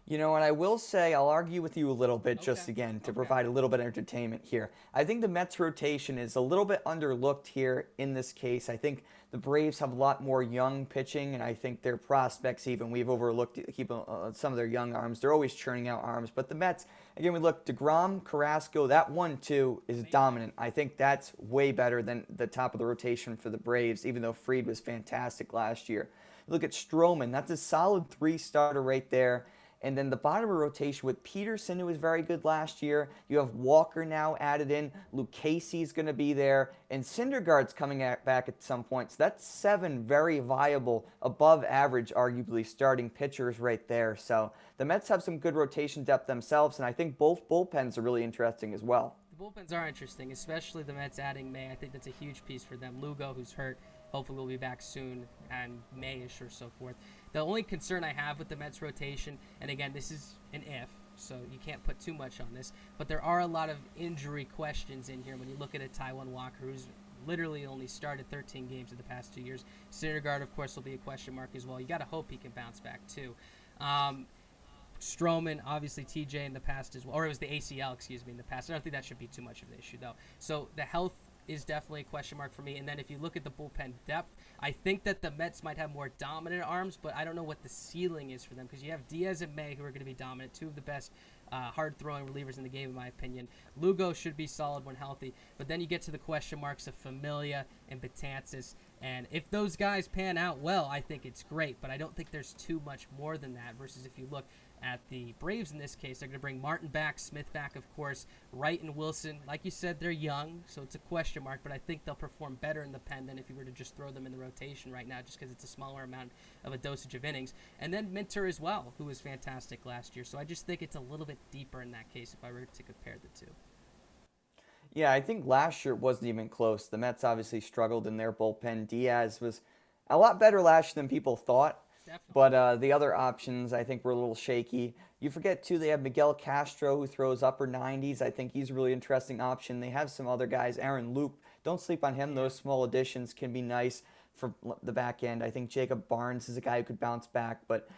You 0.09 0.19
know, 0.19 0.37
and 0.37 0.45
I 0.45 0.53
will 0.53 0.79
say, 0.79 1.15
I'll 1.15 1.29
argue 1.29 1.61
with 1.61 1.77
you 1.77 1.91
a 1.91 1.93
little 1.93 2.17
bit 2.19 2.39
Okay. 2.39 2.47
just 2.47 2.69
again 2.69 3.01
to 3.01 3.11
Okay. 3.11 3.17
provide 3.17 3.45
a 3.45 3.51
little 3.51 3.69
bit 3.69 3.81
of 3.81 3.87
entertainment 3.87 4.45
here. 4.45 4.71
I 4.95 5.03
think 5.03 5.21
the 5.21 5.27
Mets 5.27 5.59
rotation 5.59 6.17
is 6.17 6.37
a 6.37 6.41
little 6.41 6.65
bit 6.65 6.81
underlooked 6.85 7.49
here 7.49 7.89
in 7.99 8.15
this 8.15 8.33
case. 8.33 8.69
I 8.69 8.77
think 8.77 9.03
the 9.33 9.39
Braves 9.39 9.81
have 9.81 9.91
a 9.91 9.97
lot 9.97 10.23
more 10.23 10.45
young 10.45 10.87
pitching, 10.87 11.35
and 11.35 11.43
I 11.43 11.55
think 11.55 11.83
their 11.83 11.97
prospects, 11.97 12.69
even, 12.69 12.93
we've 12.93 13.11
overlooked 13.11 13.59
keep 13.75 13.91
uh, 13.91 14.31
some 14.31 14.53
of 14.53 14.57
their 14.57 14.67
young 14.67 14.95
arms. 14.95 15.19
They're 15.19 15.33
always 15.33 15.55
churning 15.55 15.89
out 15.89 16.05
arms. 16.05 16.31
But 16.33 16.49
the 16.49 16.55
Mets, 16.55 16.87
again, 17.17 17.33
we 17.33 17.39
look, 17.39 17.65
DeGrom, 17.65 18.23
Carrasco, 18.25 18.87
that 18.87 19.11
one, 19.11 19.39
two 19.39 19.83
is 19.89 20.05
dominant. 20.05 20.53
I 20.59 20.71
think 20.71 20.97
that's 20.97 21.33
way 21.39 21.73
better 21.73 22.03
than 22.03 22.27
the 22.29 22.47
top 22.47 22.75
of 22.75 22.79
the 22.79 22.87
rotation 22.87 23.37
for 23.37 23.51
the 23.51 23.59
Braves, 23.59 24.05
even 24.05 24.23
though 24.23 24.33
Fried 24.33 24.67
was 24.67 24.81
fantastic 24.81 25.53
last 25.53 25.89
year. 25.89 26.11
Look 26.49 26.63
at 26.63 26.71
Stroman, 26.71 27.33
that's 27.33 27.51
a 27.51 27.57
solid 27.57 28.09
three 28.11 28.39
starter 28.39 28.83
right 28.83 29.09
there. 29.11 29.47
And 29.83 29.97
then 29.97 30.11
the 30.11 30.17
bottom 30.17 30.49
of 30.49 30.57
rotation 30.57 31.07
with 31.07 31.23
Peterson, 31.23 31.79
who 31.79 31.87
was 31.87 31.97
very 31.97 32.23
good 32.23 32.45
last 32.45 32.83
year. 32.83 33.11
You 33.29 33.39
have 33.39 33.55
Walker 33.55 34.05
now 34.05 34.37
added 34.41 34.71
in. 34.71 34.91
Lucchesi's 35.13 35.93
going 35.93 36.07
to 36.07 36.13
be 36.13 36.33
there. 36.33 36.73
And 36.91 37.05
Syndergaard's 37.05 37.73
coming 37.73 38.03
at, 38.03 38.25
back 38.25 38.49
at 38.49 38.63
some 38.63 38.83
point. 38.83 39.13
So 39.13 39.17
that's 39.19 39.47
seven 39.47 40.05
very 40.05 40.41
viable, 40.41 41.07
above 41.23 41.63
average, 41.65 42.13
arguably, 42.17 42.65
starting 42.65 43.11
pitchers 43.11 43.61
right 43.61 43.87
there. 43.87 44.17
So 44.17 44.53
the 44.79 44.85
Mets 44.85 45.09
have 45.09 45.23
some 45.23 45.39
good 45.39 45.55
rotation 45.55 46.05
depth 46.05 46.27
themselves. 46.27 46.79
And 46.79 46.87
I 46.87 46.93
think 46.93 47.19
both 47.19 47.49
bullpens 47.49 47.99
are 47.99 48.03
really 48.03 48.25
interesting 48.25 48.75
as 48.75 48.83
well. 48.83 49.17
The 49.39 49.45
bullpens 49.45 49.73
are 49.73 49.87
interesting, 49.87 50.33
especially 50.33 50.83
the 50.83 50.95
Mets 50.95 51.19
adding 51.19 51.53
May. 51.53 51.71
I 51.71 51.75
think 51.75 51.93
that's 51.93 52.07
a 52.07 52.15
huge 52.19 52.45
piece 52.47 52.65
for 52.65 52.77
them. 52.77 52.97
Lugo, 53.01 53.35
who's 53.35 53.53
hurt, 53.53 53.79
hopefully 54.11 54.39
will 54.39 54.47
be 54.47 54.57
back 54.57 54.81
soon, 54.81 55.27
and 55.51 55.79
Mayish 55.99 56.41
or 56.41 56.49
so 56.49 56.71
forth. 56.79 56.95
The 57.37 57.43
only 57.43 57.63
concern 57.63 58.03
I 58.03 58.15
have 58.15 58.39
with 58.39 58.49
the 58.49 58.57
Mets 58.57 58.81
rotation, 58.81 59.37
and 59.61 59.71
again, 59.71 59.93
this 59.93 60.11
is 60.11 60.37
an 60.55 60.63
if, 60.63 60.89
so 61.17 61.37
you 61.53 61.59
can't 61.59 61.85
put 61.85 62.01
too 62.01 62.15
much 62.15 62.41
on 62.41 62.47
this, 62.55 62.73
but 62.97 63.09
there 63.09 63.21
are 63.21 63.41
a 63.41 63.47
lot 63.47 63.69
of 63.69 63.77
injury 63.95 64.47
questions 64.47 65.11
in 65.11 65.23
here 65.23 65.37
when 65.37 65.47
you 65.47 65.55
look 65.59 65.75
at 65.75 65.83
a 65.83 65.89
Taijuan 65.89 66.29
Walker 66.29 66.63
who's 66.63 66.87
literally 67.27 67.67
only 67.67 67.89
started 67.89 68.25
13 68.31 68.69
games 68.69 68.91
in 68.91 68.97
the 68.97 69.03
past 69.03 69.35
two 69.35 69.43
years. 69.43 69.67
Syndergaard, 69.93 70.41
of 70.41 70.57
course, 70.57 70.77
will 70.77 70.83
be 70.83 70.95
a 70.95 70.97
question 70.97 71.35
mark 71.35 71.51
as 71.55 71.67
well. 71.67 71.79
You 71.79 71.87
got 71.87 71.99
to 71.99 72.07
hope 72.07 72.31
he 72.31 72.39
can 72.39 72.53
bounce 72.53 72.81
back 72.81 73.07
too. 73.07 73.35
Um, 73.83 74.25
Stroman, 74.99 75.61
obviously 75.67 76.05
TJ 76.05 76.47
in 76.47 76.55
the 76.55 76.61
past 76.61 76.97
as 76.97 77.05
well, 77.05 77.17
or 77.17 77.27
it 77.27 77.29
was 77.29 77.39
the 77.39 77.49
ACL, 77.49 77.93
excuse 77.93 78.25
me, 78.25 78.31
in 78.31 78.39
the 78.39 78.45
past. 78.45 78.71
I 78.71 78.73
don't 78.73 78.83
think 78.83 78.95
that 78.95 79.05
should 79.05 79.19
be 79.19 79.27
too 79.27 79.43
much 79.43 79.61
of 79.61 79.69
an 79.69 79.79
issue 79.79 79.99
though. 80.01 80.15
So 80.39 80.69
the 80.77 80.85
health 80.85 81.13
is 81.49 81.65
definitely 81.65 82.03
a 82.03 82.05
question 82.05 82.39
mark 82.39 82.53
for 82.53 82.63
me. 82.63 82.77
And 82.77 82.89
then 82.89 82.99
if 82.99 83.11
you 83.11 83.19
look 83.19 83.37
at 83.37 83.45
the 83.45 83.51
bullpen 83.51 83.93
depth, 84.07 84.35
I 84.61 84.71
think 84.73 85.05
that 85.05 85.23
the 85.23 85.31
Mets 85.31 85.63
might 85.63 85.79
have 85.79 85.93
more 85.93 86.11
dominant 86.19 86.65
arms, 86.65 86.99
but 87.01 87.15
I 87.15 87.25
don't 87.25 87.37
know 87.37 87.43
what 87.43 87.63
the 87.63 87.69
ceiling 87.69 88.31
is 88.31 88.45
for 88.45 88.55
them 88.55 88.67
because 88.67 88.83
you 88.83 88.91
have 88.91 89.07
Diaz 89.09 89.43
and 89.43 89.55
May 89.55 89.75
who 89.75 89.85
are 89.85 89.91
going 89.91 90.01
to 90.01 90.07
be 90.07 90.15
dominant, 90.15 90.55
two 90.55 90.67
of 90.67 90.75
the 90.75 90.81
best 90.81 91.13
uh, 91.53 91.71
hard 91.71 91.97
throwing 91.99 92.27
relievers 92.27 92.59
in 92.59 92.65
the 92.65 92.69
game, 92.69 92.91
in 92.91 92.95
my 92.95 93.07
opinion. 93.09 93.49
Lugo 93.77 94.13
should 94.13 94.37
be 94.37 94.47
solid 94.47 94.85
when 94.85 94.97
healthy, 94.97 95.33
but 95.59 95.69
then 95.69 95.81
you 95.81 95.87
get 95.87 96.03
to 96.03 96.11
the 96.11 96.19
question 96.19 96.61
marks 96.61 96.87
of 96.87 96.95
Familia 96.95 97.67
and 97.89 98.01
Betances. 98.01 98.75
And 99.01 99.27
if 99.31 99.49
those 99.51 99.77
guys 99.77 100.09
pan 100.09 100.39
out 100.39 100.59
well, 100.59 100.87
I 100.87 101.01
think 101.01 101.27
it's 101.27 101.43
great, 101.43 101.77
but 101.81 101.91
I 101.91 101.97
don't 101.97 102.17
think 102.17 102.31
there's 102.31 102.55
too 102.55 102.81
much 102.85 103.07
more 103.17 103.37
than 103.37 103.55
that. 103.55 103.75
Versus 103.79 104.07
if 104.07 104.19
you 104.19 104.27
look 104.31 104.47
at 104.83 105.01
the 105.09 105.35
Braves 105.39 105.73
in 105.73 105.79
this 105.79 105.95
case, 105.95 106.19
they're 106.19 106.29
going 106.29 106.39
to 106.39 106.43
bring 106.43 106.61
Martin 106.61 106.89
back, 106.89 107.19
Smith 107.19 107.53
back, 107.53 107.77
of 107.77 107.83
course, 107.95 108.27
Wright 108.53 108.81
and 108.83 108.97
Wilson. 108.97 109.39
Like 109.47 109.65
you 109.65 109.71
said, 109.71 109.99
they're 110.01 110.11
young, 110.11 110.63
so 110.67 110.83
it's 110.83 110.95
a 110.95 110.99
question 111.01 111.43
mark, 111.43 111.61
but 111.63 111.73
I 111.73 111.79
think 111.79 112.05
they'll 112.05 112.15
perform 112.15 112.59
better 112.61 112.83
in 112.83 112.93
the 112.93 112.99
pen 112.99 113.27
than 113.27 113.39
if 113.39 113.49
you 113.49 113.57
were 113.57 113.65
to 113.65 113.71
just 113.71 113.97
throw 113.97 114.11
them 114.11 114.27
in 114.27 114.33
the 114.33 114.39
rotation 114.39 114.93
right 114.93 115.09
now, 115.09 115.19
just 115.25 115.39
because 115.39 115.53
it's 115.53 115.65
a 115.65 115.69
smaller 115.69 116.05
amount 116.05 116.33
of 116.65 116.73
a 116.73 116.79
dosage 116.79 117.15
of 117.15 117.25
innings. 117.25 117.55
And 117.81 117.93
then 117.93 118.13
Minter 118.13 118.47
as 118.47 118.61
well, 118.61 118.93
who 118.99 119.05
was 119.05 119.21
fantastic 119.21 119.85
last 119.85 120.17
year. 120.17 120.25
So 120.25 120.39
I 120.39 120.45
just 120.45 120.67
think 120.67 120.83
it's 120.83 120.97
a 120.97 121.01
little 121.01 121.27
bit 121.27 121.39
deeper 121.51 121.83
in 121.83 121.91
that 121.93 122.13
case 122.13 122.35
if 122.35 122.45
I 122.47 122.53
were 122.53 122.61
to 122.61 122.83
compare 122.83 123.17
the 123.23 123.39
two. 123.39 123.51
Yeah, 124.95 125.13
I 125.13 125.21
think 125.21 125.47
last 125.47 125.85
year 125.85 125.95
wasn't 125.95 126.29
even 126.29 126.49
close. 126.49 126.89
The 126.89 126.97
Mets 126.97 127.23
obviously 127.23 127.61
struggled 127.61 128.07
in 128.07 128.17
their 128.17 128.33
bullpen. 128.33 128.89
Diaz 128.89 129.43
was 129.43 129.61
a 130.09 130.17
lot 130.17 130.41
better 130.41 130.63
last 130.63 130.97
year 130.97 131.03
than 131.03 131.09
people 131.09 131.37
thought. 131.37 131.81
Definitely. 132.07 132.33
But 132.33 132.55
uh, 132.55 132.77
the 132.77 132.93
other 132.93 133.15
options, 133.15 133.73
I 133.73 133.83
think, 133.83 134.05
were 134.05 134.13
a 134.13 134.15
little 134.15 134.35
shaky. 134.37 134.95
You 135.19 135.31
forget, 135.31 135.65
too, 135.65 135.79
they 135.79 135.89
have 135.89 136.03
Miguel 136.03 136.35
Castro, 136.35 136.97
who 136.97 137.07
throws 137.07 137.43
upper 137.43 137.67
90s. 137.67 138.23
I 138.23 138.31
think 138.31 138.53
he's 138.53 138.71
a 138.71 138.75
really 138.75 138.93
interesting 138.93 139.41
option. 139.41 139.81
They 139.81 139.91
have 139.91 140.11
some 140.11 140.29
other 140.29 140.47
guys. 140.47 140.79
Aaron 140.79 141.15
Loup, 141.15 141.37
don't 141.65 141.81
sleep 141.81 142.05
on 142.05 142.15
him. 142.15 142.35
Those 142.35 142.55
small 142.55 142.85
additions 142.85 143.35
can 143.35 143.53
be 143.53 143.61
nice 143.61 144.03
for 144.35 144.55
the 144.83 144.93
back 144.93 145.25
end. 145.25 145.43
I 145.43 145.51
think 145.51 145.69
Jacob 145.69 146.09
Barnes 146.09 146.49
is 146.49 146.57
a 146.57 146.61
guy 146.61 146.79
who 146.79 146.85
could 146.85 147.01
bounce 147.01 147.27
back. 147.27 147.63
But 147.67 147.89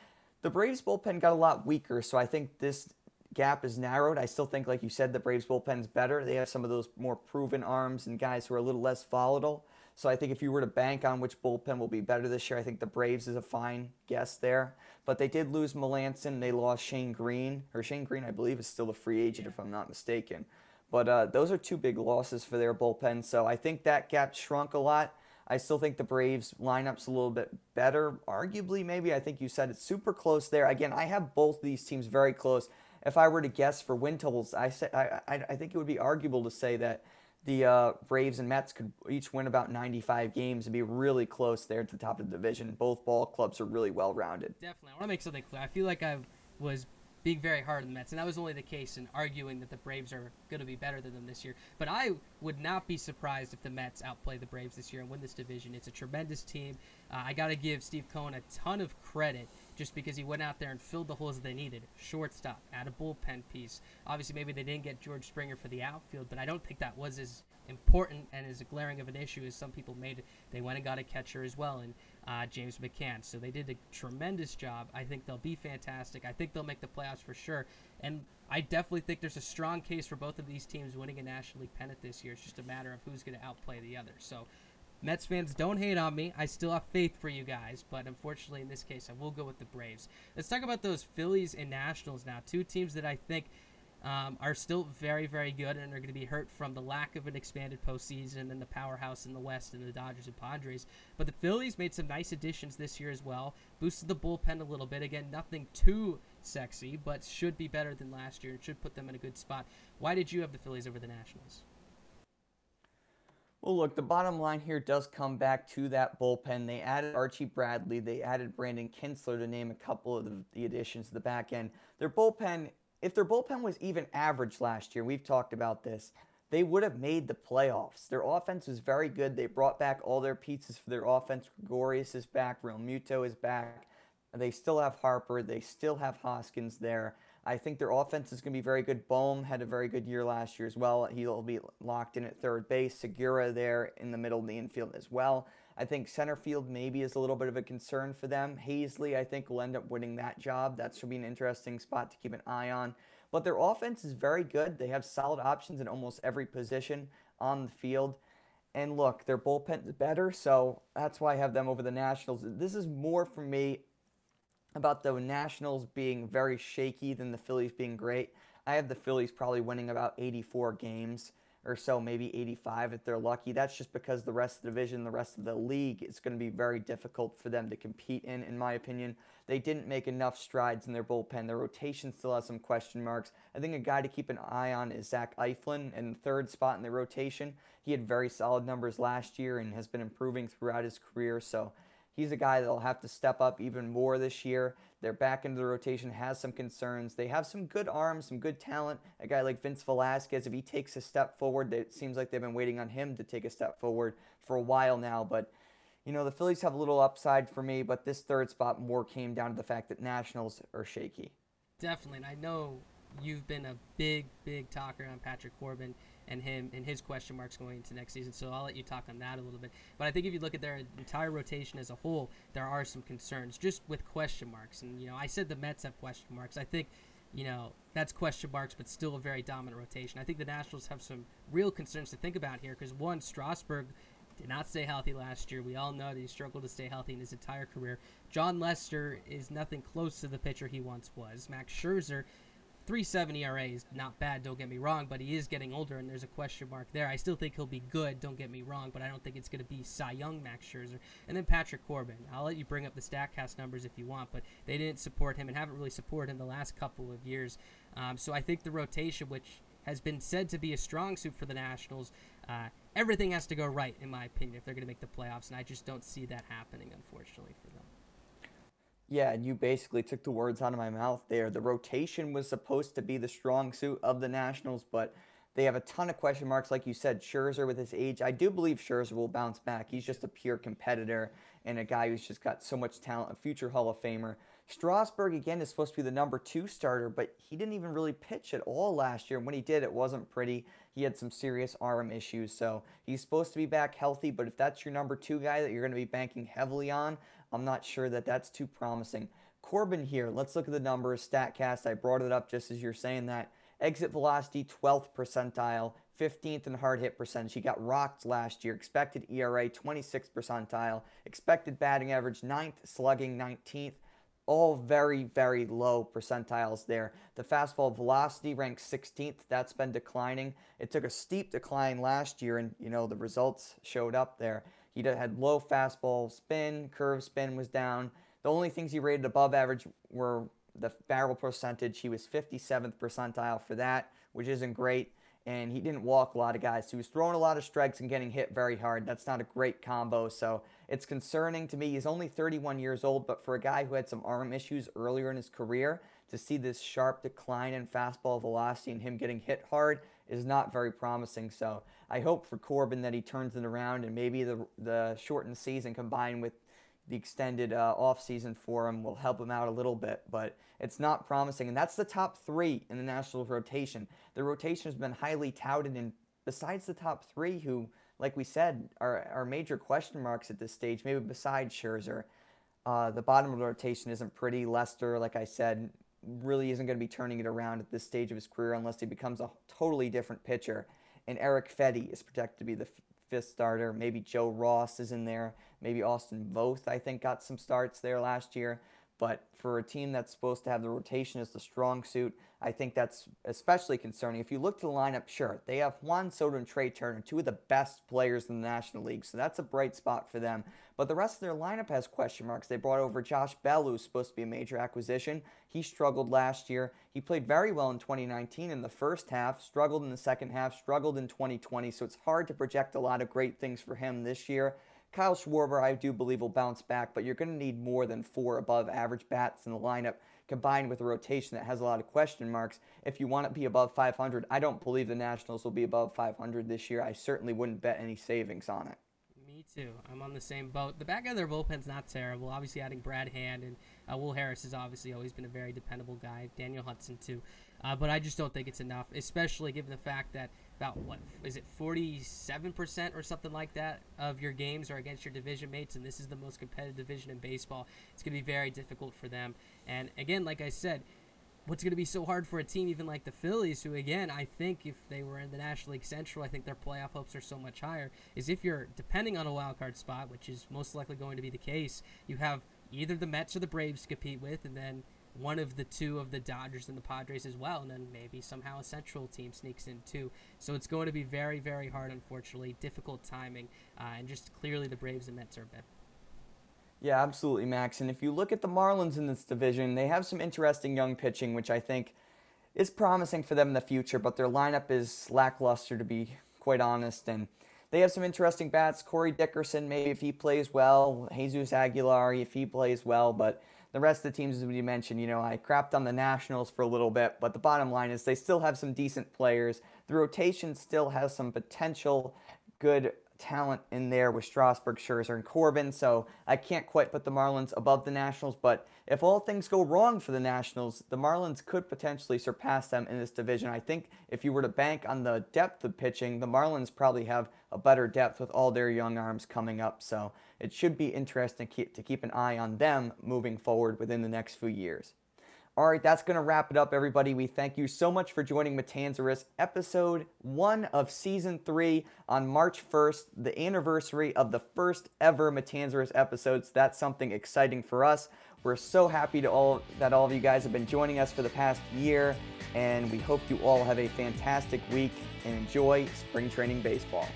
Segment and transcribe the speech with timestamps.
[0.40, 2.88] the Braves bullpen got a lot weaker, so I think this
[3.34, 4.16] gap is narrowed.
[4.16, 6.24] I still think, like you said, the Braves bullpen's better.
[6.24, 9.04] They have some of those more proven arms and guys who are a little less
[9.04, 9.66] volatile.
[9.98, 12.48] So I think if you were to bank on which bullpen will be better this
[12.48, 14.76] year, I think the Braves is a fine guess there.
[15.04, 16.38] But they did lose Melancon.
[16.38, 19.58] They lost Shane Greene, or Shane Greene, I believe, is still a free agent if
[19.58, 20.44] I'm not mistaken.
[20.92, 23.24] But uh, those are two big losses for their bullpen.
[23.24, 25.14] So I think that gap shrunk a lot.
[25.48, 28.20] I still think the Braves lineup's a little bit better.
[28.28, 30.68] Arguably, maybe I think you said it's super close there.
[30.68, 32.68] Again, I have both these teams very close.
[33.04, 35.78] If I were to guess for win totals, I say I, I, I think it
[35.78, 37.02] would be arguable to say that
[37.48, 41.64] the uh, Braves and Mets could each win about 95 games and be really close
[41.64, 42.76] there at the top of the division.
[42.78, 44.54] Both ball clubs are really well rounded.
[44.60, 44.90] Definitely.
[44.90, 45.62] I want to make something clear.
[45.62, 46.18] I feel like I
[46.58, 46.86] was
[47.24, 49.70] being very hard on the Mets, and that was only the case in arguing that
[49.70, 51.54] the Braves are going to be better than them this year.
[51.78, 52.10] But I
[52.42, 55.32] would not be surprised if the Mets outplay the Braves this year and win this
[55.32, 55.74] division.
[55.74, 56.76] It's a tremendous team.
[57.10, 60.42] Uh, I got to give Steve Cohen a ton of credit just because he went
[60.42, 61.84] out there and filled the holes that they needed.
[61.96, 63.80] Shortstop, add a bullpen piece.
[64.08, 66.98] Obviously, maybe they didn't get George Springer for the outfield, but I don't think that
[66.98, 70.24] was as important and as glaring of an issue as some people made it.
[70.50, 71.94] They went and got a catcher as well, and
[72.26, 73.24] uh, James McCann.
[73.24, 74.88] So they did a tremendous job.
[74.92, 76.24] I think they'll be fantastic.
[76.24, 77.66] I think they'll make the playoffs for sure.
[78.00, 81.22] And I definitely think there's a strong case for both of these teams winning a
[81.22, 82.32] National League pennant this year.
[82.32, 84.12] It's just a matter of who's going to outplay the other.
[84.18, 84.46] So
[85.00, 86.32] Mets fans, don't hate on me.
[86.36, 89.44] I still have faith for you guys, but unfortunately, in this case, I will go
[89.44, 90.08] with the Braves.
[90.34, 92.38] Let's talk about those Phillies and Nationals now.
[92.44, 93.44] Two teams that I think
[94.04, 97.16] um, are still very, very good and are going to be hurt from the lack
[97.16, 100.86] of an expanded postseason and the powerhouse in the West and the Dodgers and Padres.
[101.16, 104.64] But the Phillies made some nice additions this year as well, boosted the bullpen a
[104.64, 105.02] little bit.
[105.02, 109.08] Again, nothing too sexy, but should be better than last year and should put them
[109.08, 109.64] in a good spot.
[109.98, 111.62] Why did you have the Phillies over the Nationals?
[113.62, 116.66] Well, look, the bottom line here does come back to that bullpen.
[116.66, 120.64] They added Archie Bradley, they added Brandon Kintzler to name a couple of the, the
[120.64, 121.70] additions to the back end.
[121.98, 122.70] Their bullpen,
[123.02, 126.12] if their bullpen was even average last year, we've talked about this,
[126.50, 128.08] they would have made the playoffs.
[128.08, 129.36] Their offense was very good.
[129.36, 131.50] They brought back all their pieces for their offense.
[131.60, 133.86] Gregorius is back, Realmuto is back.
[134.34, 137.16] They still have Harper, they still have Hoskins there.
[137.48, 139.08] I think their offense is going to be very good.
[139.08, 141.06] Bohm had a very good year last year as well.
[141.06, 142.98] He'll be locked in at third base.
[142.98, 145.48] Segura there in the middle of the infield as well.
[145.78, 148.58] I think center field maybe is a little bit of a concern for them.
[148.62, 150.76] Haseley, I think, will end up winning that job.
[150.76, 152.94] That should be an interesting spot to keep an eye on.
[153.32, 154.78] But their offense is very good.
[154.78, 157.08] They have solid options in almost every position
[157.40, 158.16] on the field.
[158.74, 162.42] And look, their bullpen is better, so that's why I have them over the Nationals.
[162.44, 163.80] This is more for me
[164.74, 168.30] about the Nationals being very shaky than the Phillies being great.
[168.66, 171.32] I have the Phillies probably winning about 84 games
[171.64, 173.52] or so, maybe 85 if they're lucky.
[173.52, 176.32] That's just because the rest of the division, the rest of the league, is going
[176.32, 179.16] to be very difficult for them to compete in, in my opinion.
[179.46, 181.46] They didn't make enough strides in their bullpen.
[181.46, 183.32] Their rotation still has some question marks.
[183.54, 186.76] I think a guy to keep an eye on is Zach Eflin in third spot
[186.76, 187.54] in the rotation.
[187.84, 191.40] He had very solid numbers last year and has been improving throughout his career.
[191.40, 191.72] So
[192.18, 194.74] He's a guy that'll have to step up even more this year.
[195.02, 197.14] Their back into the rotation has some concerns.
[197.14, 198.98] They have some good arms, some good talent.
[199.20, 202.40] A guy like Vince Velasquez, if he takes a step forward, it seems like they've
[202.40, 205.22] been waiting on him to take a step forward for a while now.
[205.22, 205.52] But,
[206.04, 209.04] you know, the Phillies have a little upside for me, but this third spot more
[209.04, 211.30] came down to the fact that Nationals are shaky.
[211.78, 212.16] Definitely.
[212.16, 212.80] And I know
[213.22, 215.94] you've been a big, big talker on Patrick Corbin
[216.28, 218.32] and him and his question marks going into next season.
[218.32, 219.72] So I'll let you talk on that a little bit.
[219.96, 222.84] But I think if you look at their entire rotation as a whole, there are
[222.84, 224.82] some concerns just with question marks.
[224.82, 226.56] And you know, I said the Mets have question marks.
[226.56, 226.88] I think
[227.34, 230.20] you know that's question marks, but still a very dominant rotation.
[230.20, 233.86] I think the Nationals have some real concerns to think about here because one, Strasburg
[234.38, 235.62] did not stay healthy last year.
[235.62, 237.98] We all know that he struggled to stay healthy in his entire career.
[238.30, 241.48] Jon Lester is nothing close to the pitcher he once was.
[241.50, 242.24] Max Scherzer
[242.88, 246.08] 370 ERA is not bad, don't get me wrong, but he is getting older and
[246.08, 247.06] there's a question mark there.
[247.06, 249.50] I still think he'll be good, don't get me wrong, but I don't think it's
[249.50, 250.98] going to be Cy Young Max Scherzer.
[251.28, 252.16] And then Patrick Corbin.
[252.32, 255.36] I'll let you bring up the StatCast numbers if you want, but they didn't support
[255.36, 257.58] him and haven't really supported him the last couple of years.
[257.94, 261.36] Um, so I think the rotation, which has been said to be a strong suit
[261.36, 262.10] for the Nationals,
[262.48, 265.06] uh, everything has to go right, in my opinion, if they're going to make the
[265.06, 267.84] playoffs, and I just don't see that happening, unfortunately, for them.
[269.08, 271.48] Yeah, and you basically took the words out of my mouth there.
[271.48, 275.14] The rotation was supposed to be the strong suit of the Nationals, but
[275.54, 276.70] they have a ton of question marks.
[276.70, 279.90] Like you said, Scherzer with his age, I do believe Scherzer will bounce back.
[279.90, 281.32] He's just a pure competitor
[281.64, 284.36] and a guy who's just got so much talent, a future Hall of Famer.
[284.66, 288.12] Strasburg, again, is supposed to be the number two starter, but he didn't even really
[288.12, 289.38] pitch at all last year.
[289.38, 290.66] And when he did, it wasn't pretty.
[290.94, 292.52] He had some serious arm issues.
[292.52, 295.72] So he's supposed to be back healthy, but if that's your number two guy that
[295.72, 297.16] you're going to be banking heavily on,
[297.52, 299.28] I'm not sure that that's too promising.
[299.62, 301.28] Corbin here, let's look at the numbers.
[301.28, 303.50] StatCast, I brought it up just as you're saying that.
[303.80, 307.52] Exit velocity, 12th percentile, 15th in hard hit percentage.
[307.52, 308.74] He got rocked last year.
[308.74, 311.02] Expected ERA, 26th percentile.
[311.24, 312.74] Expected batting average, 9th.
[312.84, 313.92] Slugging, 19th.
[314.46, 317.12] All very, very low percentiles there.
[317.34, 319.40] The fastball velocity ranks 16th.
[319.48, 320.54] That's been declining.
[320.80, 324.64] It took a steep decline last year, and you know the results showed up there.
[324.98, 328.10] He had low fastball spin, curve spin was down.
[328.42, 332.00] The only things he rated above average were the barrel percentage.
[332.00, 335.12] He was 57th percentile for that, which isn't great.
[335.46, 336.86] And he didn't walk a lot of guys.
[336.86, 339.06] So he was throwing a lot of strikes and getting hit very hard.
[339.06, 340.28] That's not a great combo.
[340.28, 341.90] So it's concerning to me.
[341.90, 345.30] He's only 31 years old, but for a guy who had some arm issues earlier
[345.30, 349.64] in his career, to see this sharp decline in fastball velocity and him getting hit
[349.70, 351.50] hard is not very promising.
[351.50, 355.58] So I hope for Corbin that he turns it around and maybe the the shortened
[355.58, 356.52] season combined with
[357.08, 360.56] the extended uh, off season for him will help him out a little bit, but
[360.78, 361.68] it's not promising.
[361.68, 364.06] And that's the top three in the Nationals rotation.
[364.34, 366.12] The rotation has been highly touted, and
[366.44, 367.88] besides the top three, who,
[368.18, 372.24] like we said, are, are major question marks at this stage, maybe besides Scherzer,
[372.84, 374.66] uh, the bottom of the rotation isn't pretty.
[374.66, 375.90] Lester, like I said,
[376.22, 379.00] really isn't going to be turning it around at this stage of his career unless
[379.00, 380.86] he becomes a totally different pitcher.
[381.26, 383.92] And Erick Fedde is projected to be the f- fifth starter.
[383.92, 385.54] Maybe Joe Ross is in there.
[385.80, 388.80] Maybe Austin Voth, I think, got some starts there last year.
[389.18, 392.72] But for a team that's supposed to have the rotation as the strong suit, I
[392.72, 394.40] think that's especially concerning.
[394.40, 397.38] If you look to the lineup, sure, they have Juan Soto and Trea Turner, two
[397.38, 400.64] of the best players in the National League, so that's a bright spot for them.
[400.96, 402.66] But the rest of their lineup has question marks.
[402.66, 405.42] They brought over Josh Bell, who's supposed to be a major acquisition.
[405.68, 406.92] He struggled last year.
[407.14, 410.76] He played very well in 2019 in the first half, struggled in the second half,
[410.76, 414.24] struggled in 2020, so it's hard to project a lot of great things for him
[414.24, 414.74] this year.
[415.12, 418.22] Kyle Schwarber, I do believe, will bounce back, but you're going to need more than
[418.22, 420.14] four above average bats in the lineup
[420.48, 422.80] combined with a rotation that has a lot of question marks.
[423.04, 426.14] If you want to be above 500, I don't believe the Nationals will be above
[426.14, 427.02] 500 this year.
[427.02, 428.96] I certainly wouldn't bet any savings on it.
[429.46, 429.92] Me too.
[430.10, 430.98] I'm on the same boat.
[430.98, 432.48] The back of their bullpen's not terrible.
[432.48, 433.76] Obviously, adding Brad Hand and
[434.10, 436.48] Uh, Will Harris has obviously always been a very dependable guy.
[436.56, 437.42] Daniel Hudson too,
[437.84, 441.18] uh, but I just don't think it's enough, especially given the fact that about what
[441.42, 445.96] is it 47% or something like that of your games are against your division mates
[445.96, 449.12] and this is the most competitive division in baseball it's going to be very difficult
[449.14, 449.54] for them
[449.88, 451.02] and again like i said
[451.68, 454.30] what's going to be so hard for a team even like the Phillies, who again
[454.30, 457.36] I think if they were in the National League Central, I think their playoff hopes
[457.36, 458.10] are so much higher.
[458.34, 461.42] Is if you're depending on a wild card spot, which is most likely going to
[461.42, 464.76] be the case, you have either the Mets or the Braves to compete with, and
[464.76, 465.02] then
[465.40, 468.40] one of the two of the Dodgers and the Padres as well, and then maybe
[468.40, 470.30] somehow a Central team sneaks in too.
[470.58, 473.68] So it's going to be very, very hard, unfortunately, difficult timing,
[473.98, 475.84] uh, and just clearly the Braves and Mets are better.
[477.00, 478.00] Yeah, absolutely, Max.
[478.00, 481.14] And if you look at the Marlins in this division, they have some interesting young
[481.14, 482.14] pitching, which I think
[482.74, 486.80] is promising for them in the future, but their lineup is lackluster, to be quite
[486.80, 487.28] honest.
[487.28, 487.46] And
[487.90, 489.02] they have some interesting bats.
[489.02, 493.62] Corey Dickerson, maybe if he plays well, Jesus Aguilar, if he plays well, but
[493.92, 496.70] the rest of the teams, as we mentioned, you know, I crapped on the Nationals
[496.70, 499.80] for a little bit, but the bottom line is they still have some decent players.
[500.08, 502.34] The rotation still has some potential
[502.78, 505.92] good talent in there with Strasburg, Scherzer, and Corbin.
[505.92, 508.56] So I can't quite put the Marlins above the Nationals.
[508.56, 513.06] But if all things go wrong for the Nationals, the Marlins could potentially surpass them
[513.08, 513.70] in this division.
[513.70, 517.24] I think if you were to bank on the depth of pitching, the Marlins probably
[517.24, 520.02] have a better depth with all their young arms coming up.
[520.02, 524.28] So it should be interesting to keep an eye on them moving forward within the
[524.28, 525.14] next few years.
[525.78, 527.34] All right, that's going to wrap it up, everybody.
[527.34, 532.82] We thank you so much for joining Matanzarus, episode one of season three on March
[532.90, 536.70] 1st, the anniversary of the first ever Matanzarus episodes.
[536.70, 538.28] That's something exciting for us.
[538.64, 541.42] We're so happy to all that all of you guys have been joining us for
[541.42, 542.34] the past year,
[542.74, 545.12] and we hope you all have a fantastic week
[545.44, 547.28] and enjoy spring training baseball.